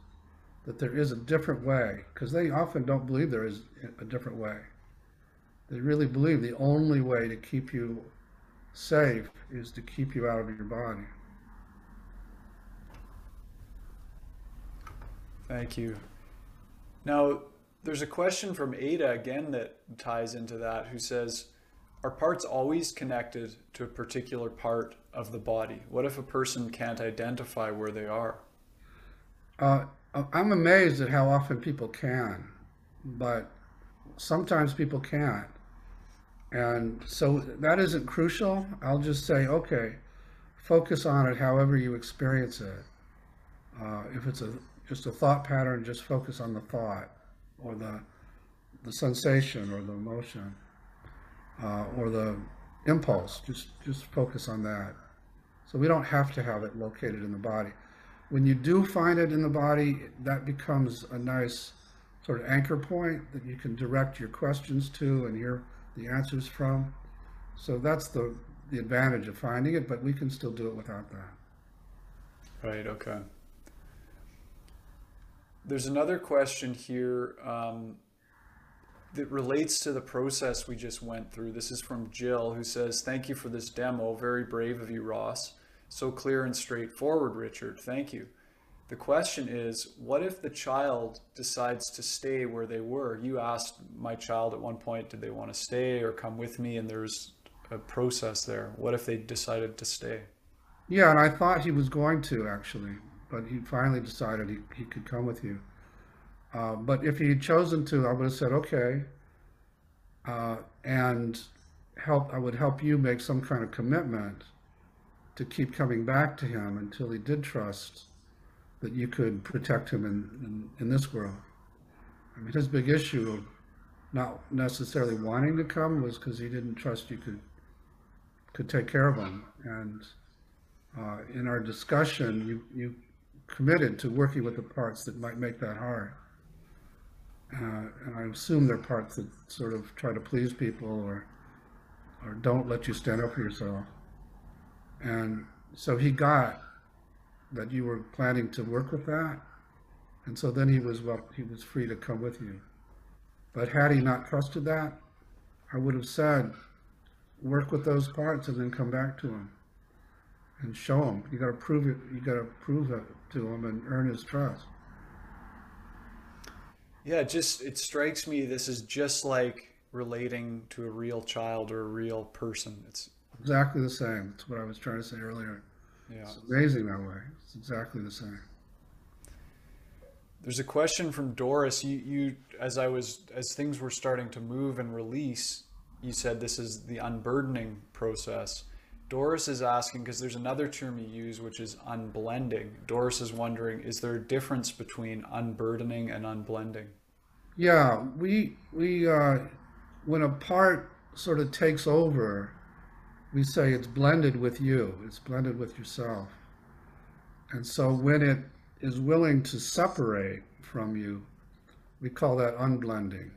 that 0.65 0.79
there 0.79 0.97
is 0.97 1.13
a 1.13 1.17
different 1.17 1.65
way 1.65 2.01
because 2.13 2.33
they 2.33 2.51
often 2.51 2.85
don't 2.85 3.07
believe 3.07 3.31
there 3.31 3.47
is 3.47 3.63
a 4.01 4.05
different 4.05 4.39
way. 4.39 4.57
They 5.71 5.81
really 5.81 6.07
believe 6.07 6.43
the 6.43 6.57
only 6.57 7.01
way 7.01 7.29
to 7.29 7.37
keep 7.37 7.73
you 7.73 8.05
safe 8.73 9.31
is 9.51 9.71
to 9.73 9.83
keep 9.83 10.15
you 10.15 10.29
out 10.29 10.41
of 10.41 10.49
your 10.49 10.65
body. 10.65 11.07
Thank 15.49 15.77
you. 15.77 15.97
Now, 17.05 17.41
there's 17.83 18.03
a 18.03 18.07
question 18.07 18.55
from 18.55 18.75
Ada 18.75 19.11
again 19.11 19.51
that 19.53 19.77
ties 19.99 20.35
into 20.35 20.59
that 20.59 20.89
who 20.89 20.99
says, 20.99 21.47
Are 22.05 22.11
parts 22.11 22.45
always 22.45 22.93
connected 22.93 23.57
to 23.75 23.85
a 23.85 23.89
particular 23.89 24.51
part 24.51 24.95
of 25.13 25.33
the 25.33 25.39
body? 25.39 25.83
What 25.89 26.05
if 26.05 26.19
a 26.19 26.23
person 26.23 26.71
can't 26.71 27.01
identify 27.01 27.71
where 27.71 27.91
they 27.91 28.07
are? 28.07 28.39
Uh, 29.59 29.85
I'm 30.33 30.53
amazed 30.53 31.01
at 31.01 31.09
how 31.09 31.29
often 31.29 31.61
people 31.61 31.89
can, 31.89 32.49
but 33.05 33.51
sometimes 34.17 34.73
people 34.73 35.01
can't. 35.01 35.47
And 36.53 37.01
so 37.07 37.39
that 37.39 37.79
isn't 37.79 38.07
crucial. 38.07 38.67
I'll 38.83 38.99
just 38.99 39.27
say, 39.27 39.47
okay, 39.47 39.95
focus 40.57 41.07
on 41.07 41.27
it 41.27 41.37
however 41.37 41.77
you 41.77 41.95
experience 41.95 42.61
it. 42.61 42.85
Uh, 43.81 44.03
if 44.15 44.27
it's 44.27 44.43
a 44.43 44.53
just 44.89 45.07
a 45.07 45.13
thought 45.13 45.45
pattern, 45.45 45.85
just 45.85 46.03
focus 46.03 46.41
on 46.41 46.53
the 46.53 46.61
thought 46.61 47.11
or 47.63 47.75
the 47.75 48.01
the 48.83 48.93
sensation 48.93 49.73
or 49.73 49.83
the 49.83 49.93
emotion 49.93 50.55
uh, 51.63 51.85
or 51.97 52.11
the 52.11 52.37
impulse. 52.87 53.41
Just 53.47 53.69
just 53.85 54.05
focus 54.07 54.49
on 54.49 54.63
that. 54.65 54.95
So 55.71 55.79
we 55.79 55.87
don't 55.87 56.05
have 56.05 56.33
to 56.35 56.43
have 56.43 56.65
it 56.65 56.77
located 56.77 57.23
in 57.23 57.33
the 57.33 57.39
body. 57.39 57.71
When 58.31 58.47
you 58.47 58.55
do 58.55 58.85
find 58.85 59.19
it 59.19 59.33
in 59.33 59.43
the 59.43 59.49
body, 59.49 60.01
that 60.25 60.45
becomes 60.45 61.05
a 61.11 61.19
nice 61.19 61.73
sort 62.25 62.41
of 62.41 62.47
anchor 62.47 62.77
point 62.77 63.23
that 63.33 63.45
you 63.45 63.57
can 63.57 63.75
direct 63.77 64.21
your 64.21 64.29
questions 64.29 64.89
to 64.91 65.27
and 65.27 65.37
hear 65.37 65.63
the 65.97 66.09
answers 66.09 66.47
from. 66.47 66.95
So 67.57 67.79
that's 67.79 68.09
the, 68.09 68.35
the 68.71 68.79
advantage 68.79 69.29
of 69.29 69.37
finding 69.39 69.75
it, 69.75 69.89
but 69.89 70.03
we 70.03 70.13
can 70.13 70.31
still 70.31 70.51
do 70.51 70.69
it 70.69 70.75
without 70.75 71.11
that. 71.11 72.67
Right, 72.69 72.87
okay. 72.87 73.19
There's 75.65 75.87
another 75.87 76.19
question 76.19 76.75
here 76.75 77.37
um, 77.45 77.97
that 79.15 79.31
relates 79.31 79.81
to 79.81 79.93
the 79.93 80.01
process 80.01 80.69
we 80.69 80.77
just 80.77 81.03
went 81.03 81.33
through. 81.33 81.53
This 81.53 81.71
is 81.71 81.81
from 81.81 82.11
Jill, 82.11 82.55
who 82.55 82.65
says, 82.65 83.03
Thank 83.03 83.29
you 83.29 83.35
for 83.35 83.49
this 83.49 83.69
demo. 83.69 84.15
Very 84.15 84.45
brave 84.45 84.81
of 84.81 84.91
you, 84.91 85.03
Ross. 85.03 85.55
So 85.89 86.11
clear 86.11 86.45
and 86.45 86.55
straightforward, 86.55 87.35
Richard. 87.35 87.81
Thank 87.81 88.13
you. 88.13 88.29
The 88.89 88.97
question 88.97 89.49
is, 89.49 89.95
what 89.99 90.23
if 90.23 90.43
the 90.43 90.51
child 90.51 91.21
decides 91.35 91.91
to 91.91 92.03
stay 92.03 92.45
where 92.45 92.67
they 92.67 92.81
were? 92.81 93.21
You 93.23 93.39
asked 93.39 93.77
my 93.97 94.17
child 94.17 94.53
at 94.53 94.61
one 94.61 94.77
point, 94.77 95.11
did 95.11 95.21
they 95.21 95.31
want 95.31 95.53
to 95.53 95.59
stay 95.59 96.03
or 96.03 96.13
come 96.13 96.37
with 96.37 96.59
me? 96.59 96.77
And 96.77 96.91
there's 96.91 97.33
a 97.71 97.79
process 97.79 98.45
there. 98.45 98.73
What 98.77 98.95
if 98.95 99.07
they 99.07 99.17
decided 99.17 99.77
to 99.79 99.85
stay? 99.85 100.23
Yeah, 100.89 101.11
and 101.11 101.21
I 101.21 101.29
thought 101.29 101.61
he 101.61 101.71
was 101.71 101.89
going 101.89 102.21
to 102.23 102.49
actually, 102.49 102.95
but 103.31 103.45
he 103.47 103.59
finally 103.59 104.01
decided 104.01 104.49
he, 104.49 104.59
he 104.77 104.85
could 104.85 105.07
come 105.07 105.25
with 105.25 105.45
you. 105.45 105.61
Uh, 106.53 106.75
but 106.75 107.05
if 107.05 107.19
he 107.19 107.29
had 107.29 107.41
chosen 107.41 107.85
to, 107.87 108.07
I 108.09 108.13
would 108.13 108.25
have 108.25 108.33
said, 108.33 108.53
okay, 108.53 109.03
uh, 110.27 110.57
and 110.85 111.41
help. 111.97 112.33
I 112.33 112.39
would 112.39 112.55
help 112.55 112.83
you 112.83 112.99
make 112.99 113.21
some 113.21 113.41
kind 113.41 113.63
of 113.63 113.71
commitment 113.71 114.43
to 115.37 115.45
keep 115.45 115.73
coming 115.73 116.05
back 116.05 116.37
to 116.39 116.47
him 116.47 116.79
until 116.79 117.11
he 117.11 117.19
did 117.19 117.43
trust 117.43 118.05
that 118.81 118.93
you 118.93 119.07
could 119.07 119.45
protect 119.45 119.91
him 119.91 120.05
in, 120.05 120.29
in, 120.45 120.71
in 120.81 120.91
this 120.91 121.13
world. 121.13 121.37
I 122.37 122.41
mean, 122.41 122.53
his 122.53 122.67
big 122.67 122.89
issue 122.89 123.33
of 123.33 123.45
not 124.13 124.41
necessarily 124.53 125.15
wanting 125.15 125.57
to 125.57 125.65
come 125.65 126.03
was 126.03 126.19
because 126.19 126.39
he 126.39 126.49
didn't 126.49 126.75
trust 126.75 127.11
you 127.11 127.17
could 127.17 127.39
could 128.53 128.69
take 128.69 128.89
care 128.89 129.07
of 129.07 129.17
him. 129.17 129.45
And 129.63 130.03
uh, 130.99 131.19
in 131.33 131.47
our 131.47 131.61
discussion, 131.61 132.47
you 132.47 132.63
you 132.75 132.95
committed 133.47 133.99
to 134.01 134.11
working 134.11 134.43
with 134.43 134.57
the 134.57 134.63
parts 134.63 135.05
that 135.05 135.17
might 135.19 135.39
make 135.39 135.61
that 135.61 135.77
hard. 135.77 136.13
Uh, 137.53 137.89
and 138.07 138.17
I 138.17 138.23
assume 138.23 138.67
they're 138.67 138.79
parts 138.79 139.17
that 139.17 139.27
sort 139.49 139.73
of 139.73 139.95
try 139.97 140.13
to 140.13 140.21
please 140.21 140.53
people 140.53 141.05
or 141.05 141.27
or 142.25 142.35
don't 142.35 142.69
let 142.69 142.87
you 142.87 142.93
stand 142.95 143.23
up 143.25 143.35
for 143.35 143.41
yourself. 143.41 143.87
And 145.01 145.47
so 145.75 145.97
he 145.97 146.11
got 146.11 146.61
that 147.53 147.73
you 147.73 147.85
were 147.85 148.01
planning 148.13 148.51
to 148.51 148.63
work 148.63 148.93
with 148.93 149.07
that. 149.07 149.41
And 150.27 150.39
so 150.39 150.51
then 150.51 150.69
he 150.69 150.79
was 150.79 151.01
well, 151.01 151.21
he 151.35 151.43
was 151.43 151.63
free 151.63 151.87
to 151.89 151.97
come 151.97 152.21
with 152.21 152.41
you. 152.41 152.61
But 153.53 153.69
had 153.71 153.91
he 153.91 154.01
not 154.01 154.29
trusted 154.29 154.65
that, 154.67 154.93
I 155.73 155.79
would 155.79 155.95
have 155.95 156.07
said, 156.07 156.53
work 157.43 157.73
with 157.73 157.85
those 157.85 158.09
parts 158.09 158.49
and 158.49 158.61
then 158.61 158.71
come 158.71 158.91
back 158.91 159.19
to 159.19 159.29
him 159.29 159.51
and 160.63 160.77
show 160.77 161.03
him. 161.03 161.25
You 161.33 161.39
got 161.39 161.47
to 161.47 161.53
prove 161.55 161.87
it. 161.87 161.97
You 162.13 162.21
got 162.21 162.35
to 162.35 162.47
prove 162.61 162.91
it 162.91 163.03
to 163.33 163.47
him 163.47 163.65
and 163.65 163.83
earn 163.87 164.09
his 164.09 164.23
trust. 164.23 164.65
Yeah, 167.05 167.23
just 167.23 167.63
it 167.63 167.79
strikes 167.79 168.27
me 168.27 168.45
this 168.45 168.69
is 168.69 168.83
just 168.83 169.25
like 169.25 169.75
relating 169.93 170.63
to 170.71 170.85
a 170.85 170.91
real 170.91 171.23
child 171.23 171.71
or 171.71 171.81
a 171.81 171.89
real 171.89 172.25
person. 172.25 172.85
It's 172.89 173.11
exactly 173.41 173.83
the 173.83 173.91
same. 173.91 174.31
That's 174.33 174.49
what 174.49 174.61
I 174.61 174.65
was 174.65 174.79
trying 174.79 174.99
to 174.99 175.03
say 175.03 175.17
earlier. 175.17 175.63
Yeah. 176.11 176.23
It's 176.23 176.39
amazing 176.49 176.87
that 176.87 177.01
way. 177.01 177.21
It's 177.45 177.55
exactly 177.55 178.03
the 178.03 178.11
same. 178.11 178.41
There's 180.43 180.59
a 180.59 180.65
question 180.65 181.13
from 181.13 181.35
Doris. 181.35 181.85
You, 181.85 181.99
you, 181.99 182.37
as 182.59 182.79
I 182.79 182.89
was, 182.89 183.21
as 183.35 183.53
things 183.55 183.79
were 183.79 183.91
starting 183.91 184.31
to 184.31 184.41
move 184.41 184.79
and 184.79 184.95
release, 184.95 185.65
you 186.03 186.13
said 186.13 186.41
this 186.41 186.59
is 186.59 186.85
the 186.87 186.99
unburdening 186.99 187.83
process. 187.93 188.65
Doris 189.11 189.49
is 189.49 189.61
asking 189.61 190.05
because 190.05 190.19
there's 190.19 190.37
another 190.37 190.69
term 190.69 190.99
you 190.99 191.07
use, 191.07 191.41
which 191.41 191.61
is 191.61 191.77
unblending. 191.87 192.71
Doris 192.87 193.21
is 193.21 193.33
wondering, 193.33 193.81
is 193.81 194.01
there 194.01 194.15
a 194.15 194.21
difference 194.21 194.73
between 194.73 195.25
unburdening 195.31 196.11
and 196.11 196.25
unblending? 196.25 196.87
Yeah, 197.57 198.05
we 198.17 198.57
we 198.73 199.07
uh, 199.07 199.41
when 200.07 200.23
a 200.23 200.29
part 200.29 200.93
sort 201.15 201.41
of 201.41 201.51
takes 201.51 201.87
over 201.87 202.53
we 203.33 203.45
say 203.45 203.73
it's 203.73 203.87
blended 203.87 204.37
with 204.37 204.61
you, 204.61 204.99
it's 205.07 205.19
blended 205.19 205.59
with 205.59 205.79
yourself. 205.79 206.29
And 207.53 207.67
so 207.67 207.93
when 207.93 208.23
it 208.23 208.39
is 208.81 208.99
willing 208.99 209.43
to 209.45 209.61
separate 209.61 210.43
from 210.63 210.97
you, 210.97 211.23
we 212.01 212.11
call 212.11 212.37
that 212.37 212.57
unblending. 212.57 213.31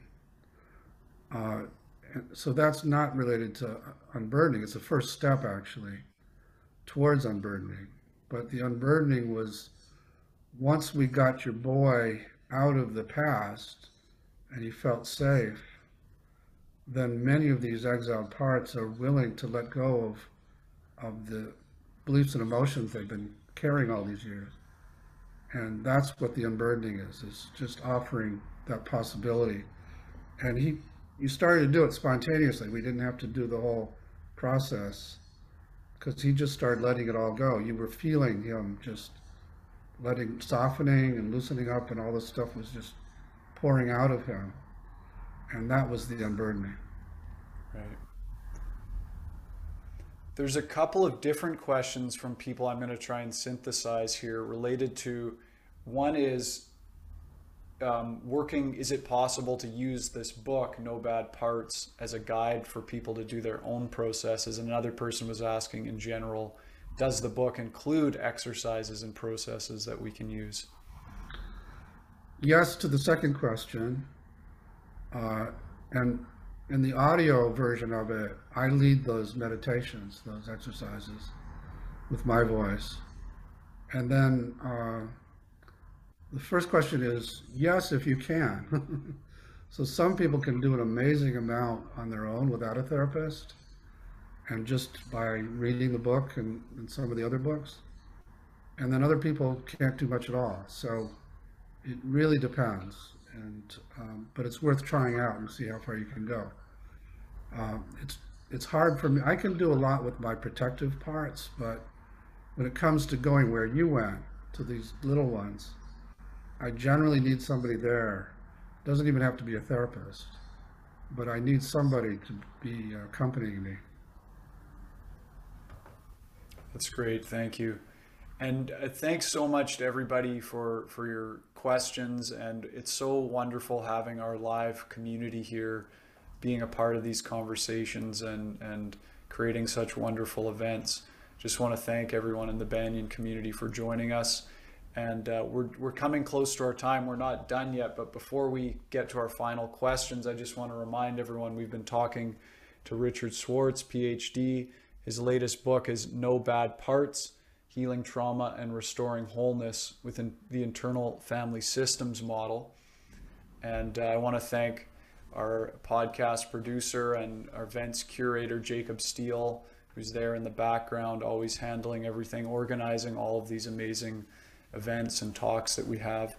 Uh, 1.34 1.63
so 2.34 2.53
that's 2.53 2.84
not 2.84 3.16
related 3.16 3.55
to 3.55 3.78
unburdening. 4.14 4.64
It's 4.64 4.74
the 4.74 4.80
first 4.80 5.14
step, 5.14 5.45
actually, 5.45 5.97
towards 6.86 7.26
unburdening. 7.26 7.88
But 8.30 8.49
the 8.49 8.61
unburdening 8.61 9.34
was 9.34 9.70
once 10.59 10.93
we 10.93 11.07
got 11.07 11.45
your 11.45 11.53
boy 11.53 12.26
out 12.51 12.76
of 12.76 12.93
the 12.93 13.03
past 13.03 13.89
and 14.51 14.64
he 14.64 14.72
felt 14.72 15.07
safe, 15.07 15.59
then 16.88 17.24
many 17.24 17.49
of 17.49 17.61
these 17.61 17.86
exiled 17.86 18.30
parts 18.30 18.76
are 18.76 18.88
willing 18.88 19.36
to 19.38 19.47
let 19.47 19.70
go 19.70 20.16
of, 20.99 21.05
of 21.05 21.30
the 21.30 21.51
beliefs 22.05 22.36
and 22.36 22.41
emotions 22.41 22.91
they've 22.91 23.07
been 23.07 23.34
carrying 23.55 23.91
all 23.91 24.03
these 24.03 24.26
years. 24.26 24.51
And 25.53 25.84
that's 25.84 26.20
what 26.20 26.36
the 26.36 26.43
unburdening 26.43 26.99
is, 26.99 27.24
is 27.24 27.47
just 27.57 27.86
offering 27.86 28.41
that 28.68 28.86
possibility. 28.86 29.64
And 30.41 30.57
he, 30.57 30.78
you 31.24 31.30
started 31.30 31.61
to 31.61 31.67
do 31.71 31.86
it 31.86 31.93
spontaneously. 31.93 32.67
We 32.67 32.82
didn't 32.82 32.99
have 32.99 33.17
to 33.19 33.28
do 33.28 33.47
the 33.47 33.55
whole 33.55 33.95
process 34.36 35.19
because 35.97 36.21
he 36.21 36.34
just 36.34 36.51
started 36.51 36.84
letting 36.84 37.07
it 37.07 37.15
all 37.15 37.32
go. 37.32 37.59
You 37.59 37.76
were 37.76 37.88
feeling 37.88 38.43
him 38.43 38.78
just 38.84 39.11
letting, 40.03 40.41
softening 40.41 41.11
and 41.11 41.34
loosening 41.34 41.69
up 41.69 41.91
and 41.91 41.99
all 42.01 42.11
this 42.11 42.28
stuff 42.28 42.53
was 42.57 42.71
just 42.71 42.91
pouring 43.55 43.89
out 43.89 44.11
of 44.11 44.26
him. 44.26 44.51
And 45.53 45.71
that 45.71 45.89
was 45.89 46.09
the 46.09 46.26
unburdening. 46.26 46.76
Right. 47.74 47.84
There's 50.36 50.57
a 50.57 50.61
couple 50.61 51.05
of 51.05 51.21
different 51.21 51.61
questions 51.61 52.17
from 52.17 52.36
people 52.36 52.67
I'm 52.67 52.80
going 52.80 52.89
to 52.89 52.97
try 52.97 53.21
and 53.21 53.34
synthesize 53.34 54.13
here 54.13 54.43
related 54.43 54.97
to 54.97 55.38
one 55.86 56.17
is 56.17 56.65
um, 57.82 58.21
working, 58.26 58.76
is 58.76 58.91
it 58.91 59.05
possible 59.05 59.57
to 59.57 59.67
use 59.67 60.09
this 60.09 60.32
book, 60.32 60.80
No 60.80 60.99
Bad 60.99 61.34
Parts, 61.34 61.89
as 61.99 62.13
a 62.13 62.19
guide 62.19 62.65
for 62.65 62.82
people 62.82 63.13
to 63.15 63.24
do 63.24 63.41
their 63.41 63.63
own 63.65 63.88
processes? 63.88 64.57
And 64.59 64.67
another 64.67 64.91
person 64.91 65.28
was 65.28 65.41
asking 65.41 65.88
in 65.88 65.99
general, 65.99 66.57
does 66.97 67.21
the 67.21 67.30
book 67.30 67.59
include 67.59 68.17
exercises 68.21 69.03
and 69.03 69.15
processes 69.15 69.86
that 69.86 69.99
we 69.99 70.11
can 70.11 70.30
use? 70.30 70.67
Yes, 72.41 72.76
to 72.78 72.88
the 72.88 72.99
second 72.99 73.34
question. 73.34 74.05
Uh, 75.13 75.47
and 75.91 76.26
in 76.69 76.82
the 76.82 76.93
audio 76.93 77.51
version 77.51 77.93
of 77.93 78.11
it, 78.11 78.32
I 78.55 78.67
lead 78.67 79.03
those 79.03 79.36
meditations, 79.36 80.21
those 80.26 80.49
exercises. 80.49 81.32
with 82.09 82.26
my 82.26 82.43
voice. 82.43 82.97
And 83.93 84.09
then 84.09 84.55
uh, 84.63 85.01
the 86.34 86.39
first 86.39 86.69
question 86.69 87.03
is 87.03 87.43
yes, 87.55 87.91
if 87.91 88.07
you 88.07 88.17
can. 88.17 89.15
so 89.69 89.84
some 89.84 90.17
people 90.17 90.39
can 90.39 90.59
do 90.59 90.73
an 90.73 90.79
amazing 90.79 91.38
amount 91.38 91.86
on 91.95 92.09
their 92.09 92.25
own 92.25 92.49
without 92.49 92.77
a 92.77 92.84
therapist 92.84 93.53
and 94.49 94.65
just 94.65 95.09
by 95.11 95.25
reading 95.25 95.91
the 95.91 95.99
book 95.99 96.38
and, 96.38 96.61
and 96.77 96.89
some 96.89 97.11
of 97.11 97.17
the 97.17 97.25
other 97.25 97.38
books. 97.38 97.77
And 98.79 98.91
then 98.91 99.03
other 99.03 99.17
people 99.17 99.61
can't 99.77 99.95
do 99.95 100.07
much 100.07 100.27
at 100.27 100.36
all. 100.36 100.63
So 100.67 101.11
it 101.86 101.97
really 102.03 102.39
depends. 102.39 102.95
And 103.34 103.75
um, 103.99 104.27
but 104.34 104.45
it's 104.45 104.61
worth 104.61 104.84
trying 104.84 105.19
out 105.19 105.38
and 105.38 105.49
see 105.49 105.67
how 105.67 105.79
far 105.79 105.97
you 105.97 106.05
can 106.05 106.25
go. 106.25 106.51
Uh, 107.55 107.77
it's 108.01 108.17
it's 108.51 108.65
hard 108.65 108.99
for 108.99 109.09
me. 109.09 109.21
I 109.25 109.36
can 109.36 109.57
do 109.57 109.71
a 109.71 109.75
lot 109.75 110.03
with 110.03 110.19
my 110.19 110.36
protective 110.36 110.99
parts, 110.99 111.49
but 111.57 111.84
when 112.55 112.67
it 112.67 112.75
comes 112.75 113.07
to 113.07 113.17
going 113.17 113.51
where 113.51 113.65
you 113.65 113.88
went 113.88 114.17
to 114.53 114.63
these 114.63 114.93
little 115.01 115.25
ones, 115.25 115.71
I 116.64 116.72
generally 116.72 117.20
need 117.20 117.41
somebody 117.41 117.76
there. 117.76 118.32
Doesn't 118.86 119.05
even 119.05 119.22
have 119.22 119.36
to 119.38 119.43
be 119.43 119.57
a 119.57 119.59
therapist, 119.59 120.28
but 121.11 121.28
I 121.28 121.39
need 121.39 121.61
somebody 121.61 122.18
to 122.26 122.34
be 122.61 122.95
accompanying 122.95 123.61
me. 123.61 123.76
That's 126.72 126.88
great. 126.89 127.26
Thank 127.26 127.59
you. 127.59 127.80
And 128.39 128.72
uh, 128.82 128.88
thanks 128.88 129.30
so 129.30 129.45
much 129.45 129.78
to 129.78 129.86
everybody 129.86 130.39
for, 130.39 130.86
for 130.88 131.05
your 131.05 131.41
questions. 131.53 132.32
And 132.32 132.66
it's 132.74 132.93
so 132.93 133.16
wonderful 133.16 133.84
having 133.84 134.22
our 134.22 134.38
live 134.38 134.88
community 134.88 135.41
here, 135.41 135.88
being 136.39 136.61
a 136.61 136.68
part 136.68 136.95
of 136.95 137.03
these 137.03 137.22
conversations 137.22 138.22
and, 138.22 138.57
and 138.61 138.95
creating 139.28 139.68
such 139.68 139.97
wonderful 139.97 140.49
events. 140.49 141.01
Just 141.38 141.59
want 141.59 141.76
to 141.76 141.82
thank 141.82 142.14
everyone 142.14 142.49
in 142.49 142.57
the 142.57 142.66
Banyen 142.66 143.09
community 143.09 143.51
for 143.51 143.68
joining 143.68 144.14
us. 144.14 144.43
And 144.95 145.27
uh, 145.27 145.43
we're, 145.47 145.69
we're 145.79 145.91
coming 145.91 146.23
close 146.23 146.55
to 146.55 146.63
our 146.63 146.73
time. 146.73 147.07
We're 147.07 147.15
not 147.15 147.47
done 147.47 147.73
yet, 147.73 147.95
but 147.95 148.13
before 148.13 148.49
we 148.49 148.77
get 148.91 149.09
to 149.09 149.17
our 149.17 149.29
final 149.29 149.67
questions, 149.67 150.27
I 150.27 150.33
just 150.33 150.55
want 150.55 150.71
to 150.71 150.75
remind 150.75 151.19
everyone 151.19 151.55
we've 151.55 151.71
been 151.71 151.83
talking 151.83 152.35
to 152.85 152.95
Richard 152.95 153.33
Schwartz, 153.33 153.81
PhD. 153.81 154.67
His 155.03 155.19
latest 155.19 155.63
book 155.63 155.89
is 155.89 156.13
No 156.13 156.37
Bad 156.37 156.77
Parts 156.77 157.33
Healing 157.67 158.03
Trauma 158.03 158.55
and 158.59 158.75
Restoring 158.75 159.25
Wholeness 159.25 159.95
within 160.03 160.35
the 160.51 160.61
Internal 160.61 161.19
Family 161.25 161.61
Systems 161.61 162.21
Model. 162.21 162.75
And 163.63 163.97
uh, 163.97 164.03
I 164.03 164.17
want 164.17 164.35
to 164.35 164.39
thank 164.39 164.89
our 165.33 165.73
podcast 165.83 166.51
producer 166.51 167.15
and 167.15 167.49
our 167.49 167.63
events 167.63 168.03
curator, 168.03 168.59
Jacob 168.59 169.01
Steele, 169.01 169.63
who's 169.95 170.11
there 170.11 170.35
in 170.35 170.43
the 170.43 170.51
background, 170.51 171.23
always 171.23 171.57
handling 171.57 172.05
everything, 172.05 172.45
organizing 172.45 173.17
all 173.17 173.39
of 173.39 173.47
these 173.47 173.65
amazing 173.65 174.25
events 174.74 175.21
and 175.21 175.36
talks 175.36 175.76
that 175.76 175.88
we 175.88 175.97
have, 175.99 176.36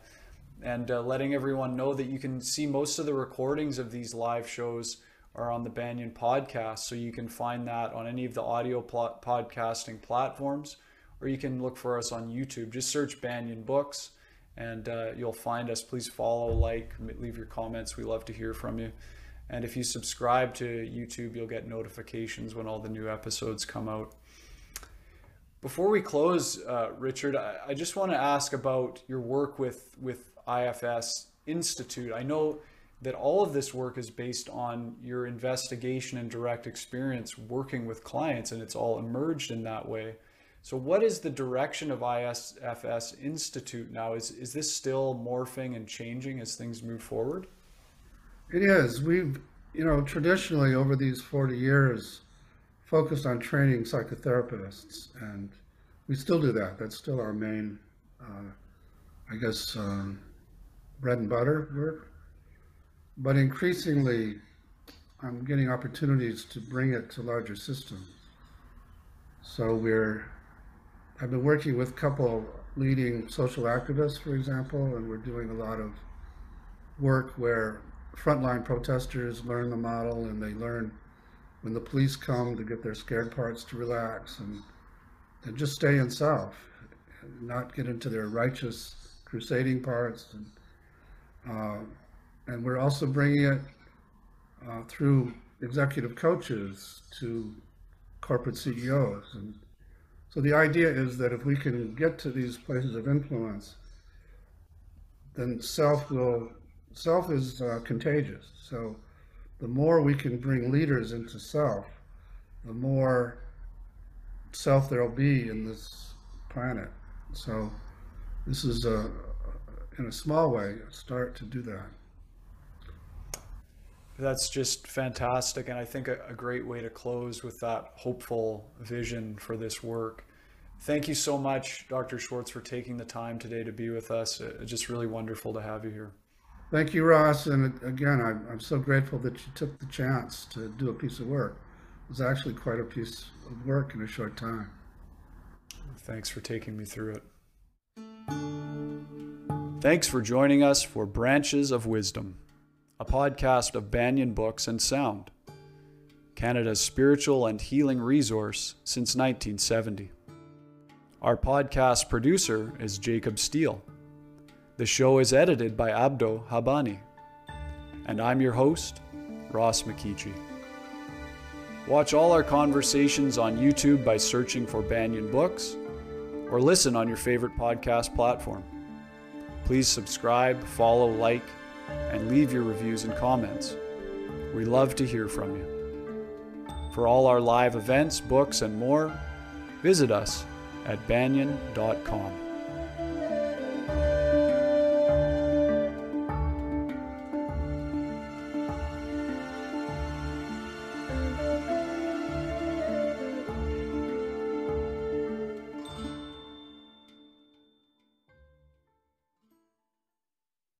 and 0.62 0.90
uh, 0.90 1.00
letting 1.02 1.34
everyone 1.34 1.76
know 1.76 1.94
that 1.94 2.06
you 2.06 2.18
can 2.18 2.40
see 2.40 2.66
most 2.66 2.98
of 2.98 3.06
the 3.06 3.14
recordings 3.14 3.78
of 3.78 3.90
these 3.90 4.14
live 4.14 4.48
shows 4.48 4.98
are 5.34 5.50
on 5.50 5.64
the 5.64 5.70
Banyen 5.70 6.12
podcast. 6.12 6.80
So 6.80 6.94
you 6.94 7.12
can 7.12 7.28
find 7.28 7.66
that 7.66 7.92
on 7.92 8.06
any 8.06 8.24
of 8.24 8.34
the 8.34 8.42
audio 8.42 8.80
pl- 8.80 9.18
podcasting 9.22 10.00
platforms, 10.00 10.76
or 11.20 11.28
you 11.28 11.38
can 11.38 11.62
look 11.62 11.76
for 11.76 11.98
us 11.98 12.12
on 12.12 12.30
YouTube. 12.30 12.72
Just 12.72 12.90
search 12.90 13.20
Banyen 13.20 13.64
Books 13.64 14.10
and 14.56 14.88
uh, 14.88 15.12
you'll 15.16 15.32
find 15.32 15.70
us. 15.70 15.82
Please 15.82 16.08
follow, 16.08 16.52
like, 16.52 16.94
leave 17.18 17.36
your 17.36 17.46
comments. 17.46 17.96
We 17.96 18.04
love 18.04 18.24
to 18.26 18.32
hear 18.32 18.54
from 18.54 18.78
you. 18.78 18.92
And 19.50 19.64
if 19.64 19.76
you 19.76 19.82
subscribe 19.82 20.54
to 20.54 20.64
YouTube, 20.64 21.34
you'll 21.34 21.46
get 21.46 21.68
notifications 21.68 22.54
when 22.54 22.66
all 22.66 22.78
the 22.78 22.88
new 22.88 23.08
episodes 23.08 23.64
come 23.64 23.88
out. 23.88 24.14
Before 25.64 25.88
we 25.88 26.02
close, 26.02 26.62
uh, 26.62 26.90
Richard, 26.98 27.34
I, 27.34 27.56
I 27.68 27.72
just 27.72 27.96
want 27.96 28.12
to 28.12 28.18
ask 28.18 28.52
about 28.52 29.00
your 29.08 29.20
work 29.20 29.58
with, 29.58 29.96
with 29.98 30.30
IFS 30.46 31.28
Institute. 31.46 32.12
I 32.12 32.22
know 32.22 32.58
that 33.00 33.14
all 33.14 33.42
of 33.42 33.54
this 33.54 33.72
work 33.72 33.96
is 33.96 34.10
based 34.10 34.50
on 34.50 34.94
your 35.02 35.26
investigation 35.26 36.18
and 36.18 36.30
direct 36.30 36.66
experience 36.66 37.38
working 37.38 37.86
with 37.86 38.04
clients, 38.04 38.52
and 38.52 38.60
it's 38.60 38.76
all 38.76 38.98
emerged 38.98 39.50
in 39.50 39.62
that 39.62 39.88
way. 39.88 40.16
So, 40.60 40.76
what 40.76 41.02
is 41.02 41.20
the 41.20 41.30
direction 41.30 41.90
of 41.90 42.02
IFS 42.02 43.14
Institute 43.22 43.90
now? 43.90 44.12
Is, 44.12 44.32
is 44.32 44.52
this 44.52 44.76
still 44.76 45.18
morphing 45.26 45.76
and 45.76 45.88
changing 45.88 46.40
as 46.40 46.56
things 46.56 46.82
move 46.82 47.02
forward? 47.02 47.46
It 48.52 48.62
is. 48.62 49.02
We've, 49.02 49.40
you 49.72 49.86
know, 49.86 50.02
traditionally 50.02 50.74
over 50.74 50.94
these 50.94 51.22
40 51.22 51.56
years, 51.56 52.20
focused 52.84 53.26
on 53.26 53.38
training 53.38 53.82
psychotherapists, 53.82 55.08
and 55.20 55.50
we 56.08 56.14
still 56.14 56.40
do 56.40 56.52
that. 56.52 56.78
That's 56.78 56.96
still 56.96 57.20
our 57.20 57.32
main, 57.32 57.78
uh, 58.20 58.50
I 59.30 59.36
guess, 59.36 59.76
um, 59.76 60.20
bread 61.00 61.18
and 61.18 61.28
butter 61.28 61.68
work. 61.74 62.08
But 63.16 63.36
increasingly, 63.36 64.36
I'm 65.22 65.44
getting 65.44 65.70
opportunities 65.70 66.44
to 66.46 66.60
bring 66.60 66.92
it 66.92 67.10
to 67.12 67.22
larger 67.22 67.56
systems. 67.56 68.08
So 69.42 69.74
we're, 69.74 70.26
I've 71.20 71.30
been 71.30 71.44
working 71.44 71.78
with 71.78 71.90
a 71.90 71.92
couple 71.92 72.44
leading 72.76 73.28
social 73.28 73.64
activists, 73.64 74.18
for 74.18 74.34
example, 74.34 74.96
and 74.96 75.08
we're 75.08 75.16
doing 75.16 75.50
a 75.50 75.54
lot 75.54 75.80
of 75.80 75.92
work 76.98 77.32
where 77.36 77.80
frontline 78.16 78.64
protesters 78.64 79.44
learn 79.44 79.70
the 79.70 79.76
model 79.76 80.24
and 80.24 80.42
they 80.42 80.54
learn 80.54 80.92
when 81.64 81.72
the 81.72 81.80
police 81.80 82.14
come 82.14 82.54
to 82.54 82.62
get 82.62 82.82
their 82.82 82.94
scared 82.94 83.34
parts 83.34 83.64
to 83.64 83.78
relax 83.78 84.38
and, 84.38 84.60
and 85.44 85.56
just 85.56 85.72
stay 85.72 85.96
in 85.96 86.10
self, 86.10 86.54
not 87.40 87.74
get 87.74 87.86
into 87.86 88.10
their 88.10 88.26
righteous 88.28 88.96
crusading 89.24 89.82
parts. 89.82 90.26
And, 90.34 90.50
uh, 91.50 91.78
and 92.48 92.62
we're 92.62 92.76
also 92.76 93.06
bringing 93.06 93.44
it 93.44 93.60
uh, 94.68 94.82
through 94.88 95.32
executive 95.62 96.14
coaches 96.14 97.00
to 97.18 97.54
corporate 98.20 98.58
CEOs. 98.58 99.24
And 99.32 99.54
so 100.28 100.42
the 100.42 100.52
idea 100.52 100.88
is 100.88 101.16
that 101.16 101.32
if 101.32 101.46
we 101.46 101.56
can 101.56 101.94
get 101.94 102.18
to 102.18 102.30
these 102.30 102.58
places 102.58 102.94
of 102.94 103.08
influence, 103.08 103.76
then 105.34 105.62
self 105.62 106.10
will, 106.10 106.50
self 106.92 107.30
is 107.30 107.62
uh, 107.62 107.80
contagious. 107.84 108.44
So 108.60 108.96
the 109.60 109.68
more 109.68 110.02
we 110.02 110.14
can 110.14 110.38
bring 110.38 110.70
leaders 110.70 111.12
into 111.12 111.38
self, 111.38 111.86
the 112.64 112.72
more 112.72 113.38
self 114.52 114.88
there'll 114.88 115.08
be 115.08 115.48
in 115.48 115.64
this 115.64 116.14
planet. 116.48 116.90
So 117.32 117.70
this 118.46 118.64
is 118.64 118.84
a, 118.84 119.10
in 119.98 120.06
a 120.06 120.12
small 120.12 120.50
way, 120.50 120.76
a 120.86 120.92
start 120.92 121.34
to 121.36 121.44
do 121.44 121.62
that. 121.62 121.86
That's 124.18 124.48
just 124.48 124.86
fantastic. 124.86 125.68
And 125.68 125.78
I 125.78 125.84
think 125.84 126.06
a, 126.06 126.18
a, 126.28 126.34
great 126.34 126.64
way 126.64 126.80
to 126.80 126.90
close 126.90 127.42
with 127.42 127.58
that 127.60 127.90
hopeful 127.96 128.70
vision 128.80 129.36
for 129.36 129.56
this 129.56 129.82
work. 129.82 130.24
Thank 130.82 131.08
you 131.08 131.14
so 131.14 131.36
much, 131.36 131.88
Dr. 131.88 132.18
Schwartz, 132.18 132.50
for 132.50 132.60
taking 132.60 132.96
the 132.96 133.04
time 133.04 133.40
today 133.40 133.64
to 133.64 133.72
be 133.72 133.88
with 133.88 134.12
us. 134.12 134.40
It's 134.40 134.70
just 134.70 134.88
really 134.88 135.08
wonderful 135.08 135.52
to 135.54 135.60
have 135.60 135.84
you 135.84 135.90
here. 135.90 136.12
Thank 136.70 136.94
you, 136.94 137.04
Ross. 137.04 137.46
And 137.46 137.80
again, 137.82 138.20
I'm, 138.20 138.46
I'm 138.50 138.60
so 138.60 138.78
grateful 138.78 139.18
that 139.20 139.34
you 139.34 139.52
took 139.54 139.78
the 139.78 139.86
chance 139.86 140.44
to 140.46 140.68
do 140.68 140.90
a 140.90 140.94
piece 140.94 141.20
of 141.20 141.26
work. 141.26 141.56
It 142.06 142.10
was 142.10 142.20
actually 142.20 142.54
quite 142.54 142.80
a 142.80 142.84
piece 142.84 143.26
of 143.46 143.66
work 143.66 143.94
in 143.94 144.02
a 144.02 144.06
short 144.06 144.36
time. 144.36 144.70
Thanks 145.98 146.28
for 146.28 146.40
taking 146.40 146.76
me 146.76 146.84
through 146.84 147.14
it. 147.14 147.22
Thanks 149.80 150.08
for 150.08 150.20
joining 150.20 150.62
us 150.62 150.82
for 150.82 151.06
Branches 151.06 151.70
of 151.70 151.86
Wisdom, 151.86 152.36
a 152.98 153.04
podcast 153.04 153.74
of 153.74 153.90
Banyen 153.90 154.34
Books 154.34 154.66
and 154.66 154.80
Sound, 154.80 155.30
Canada's 156.34 156.80
spiritual 156.80 157.46
and 157.46 157.60
healing 157.60 158.00
resource 158.00 158.74
since 158.84 159.14
1970. 159.14 160.10
Our 161.22 161.36
podcast 161.36 162.08
producer 162.08 162.72
is 162.80 162.98
Jacob 162.98 163.38
Steele. 163.38 163.82
The 164.76 164.86
show 164.86 165.20
is 165.20 165.32
edited 165.32 165.76
by 165.76 165.90
Abdo 165.90 166.44
Habani. 166.48 166.98
And 168.06 168.20
I'm 168.20 168.40
your 168.40 168.52
host, 168.52 169.02
Ross 169.52 169.82
McKeechee. 169.82 170.34
Watch 171.86 172.12
all 172.12 172.32
our 172.32 172.42
conversations 172.42 173.38
on 173.38 173.56
YouTube 173.56 174.04
by 174.04 174.16
searching 174.16 174.66
for 174.66 174.82
Banyen 174.82 175.30
Books 175.30 175.76
or 176.50 176.60
listen 176.60 176.96
on 176.96 177.06
your 177.06 177.16
favorite 177.16 177.56
podcast 177.56 178.16
platform. 178.16 178.64
Please 179.64 179.86
subscribe, 179.86 180.60
follow, 180.64 181.06
like, 181.06 181.44
and 182.10 182.28
leave 182.28 182.52
your 182.52 182.64
reviews 182.64 183.04
and 183.04 183.14
comments. 183.14 183.76
We 184.54 184.64
love 184.64 184.96
to 184.96 185.06
hear 185.06 185.28
from 185.28 185.54
you. 185.54 186.26
For 186.92 187.06
all 187.06 187.28
our 187.28 187.40
live 187.40 187.76
events, 187.76 188.20
books, 188.20 188.62
and 188.62 188.76
more, 188.76 189.16
visit 189.82 190.10
us 190.10 190.44
at 190.84 191.06
banyen.com. 191.06 192.43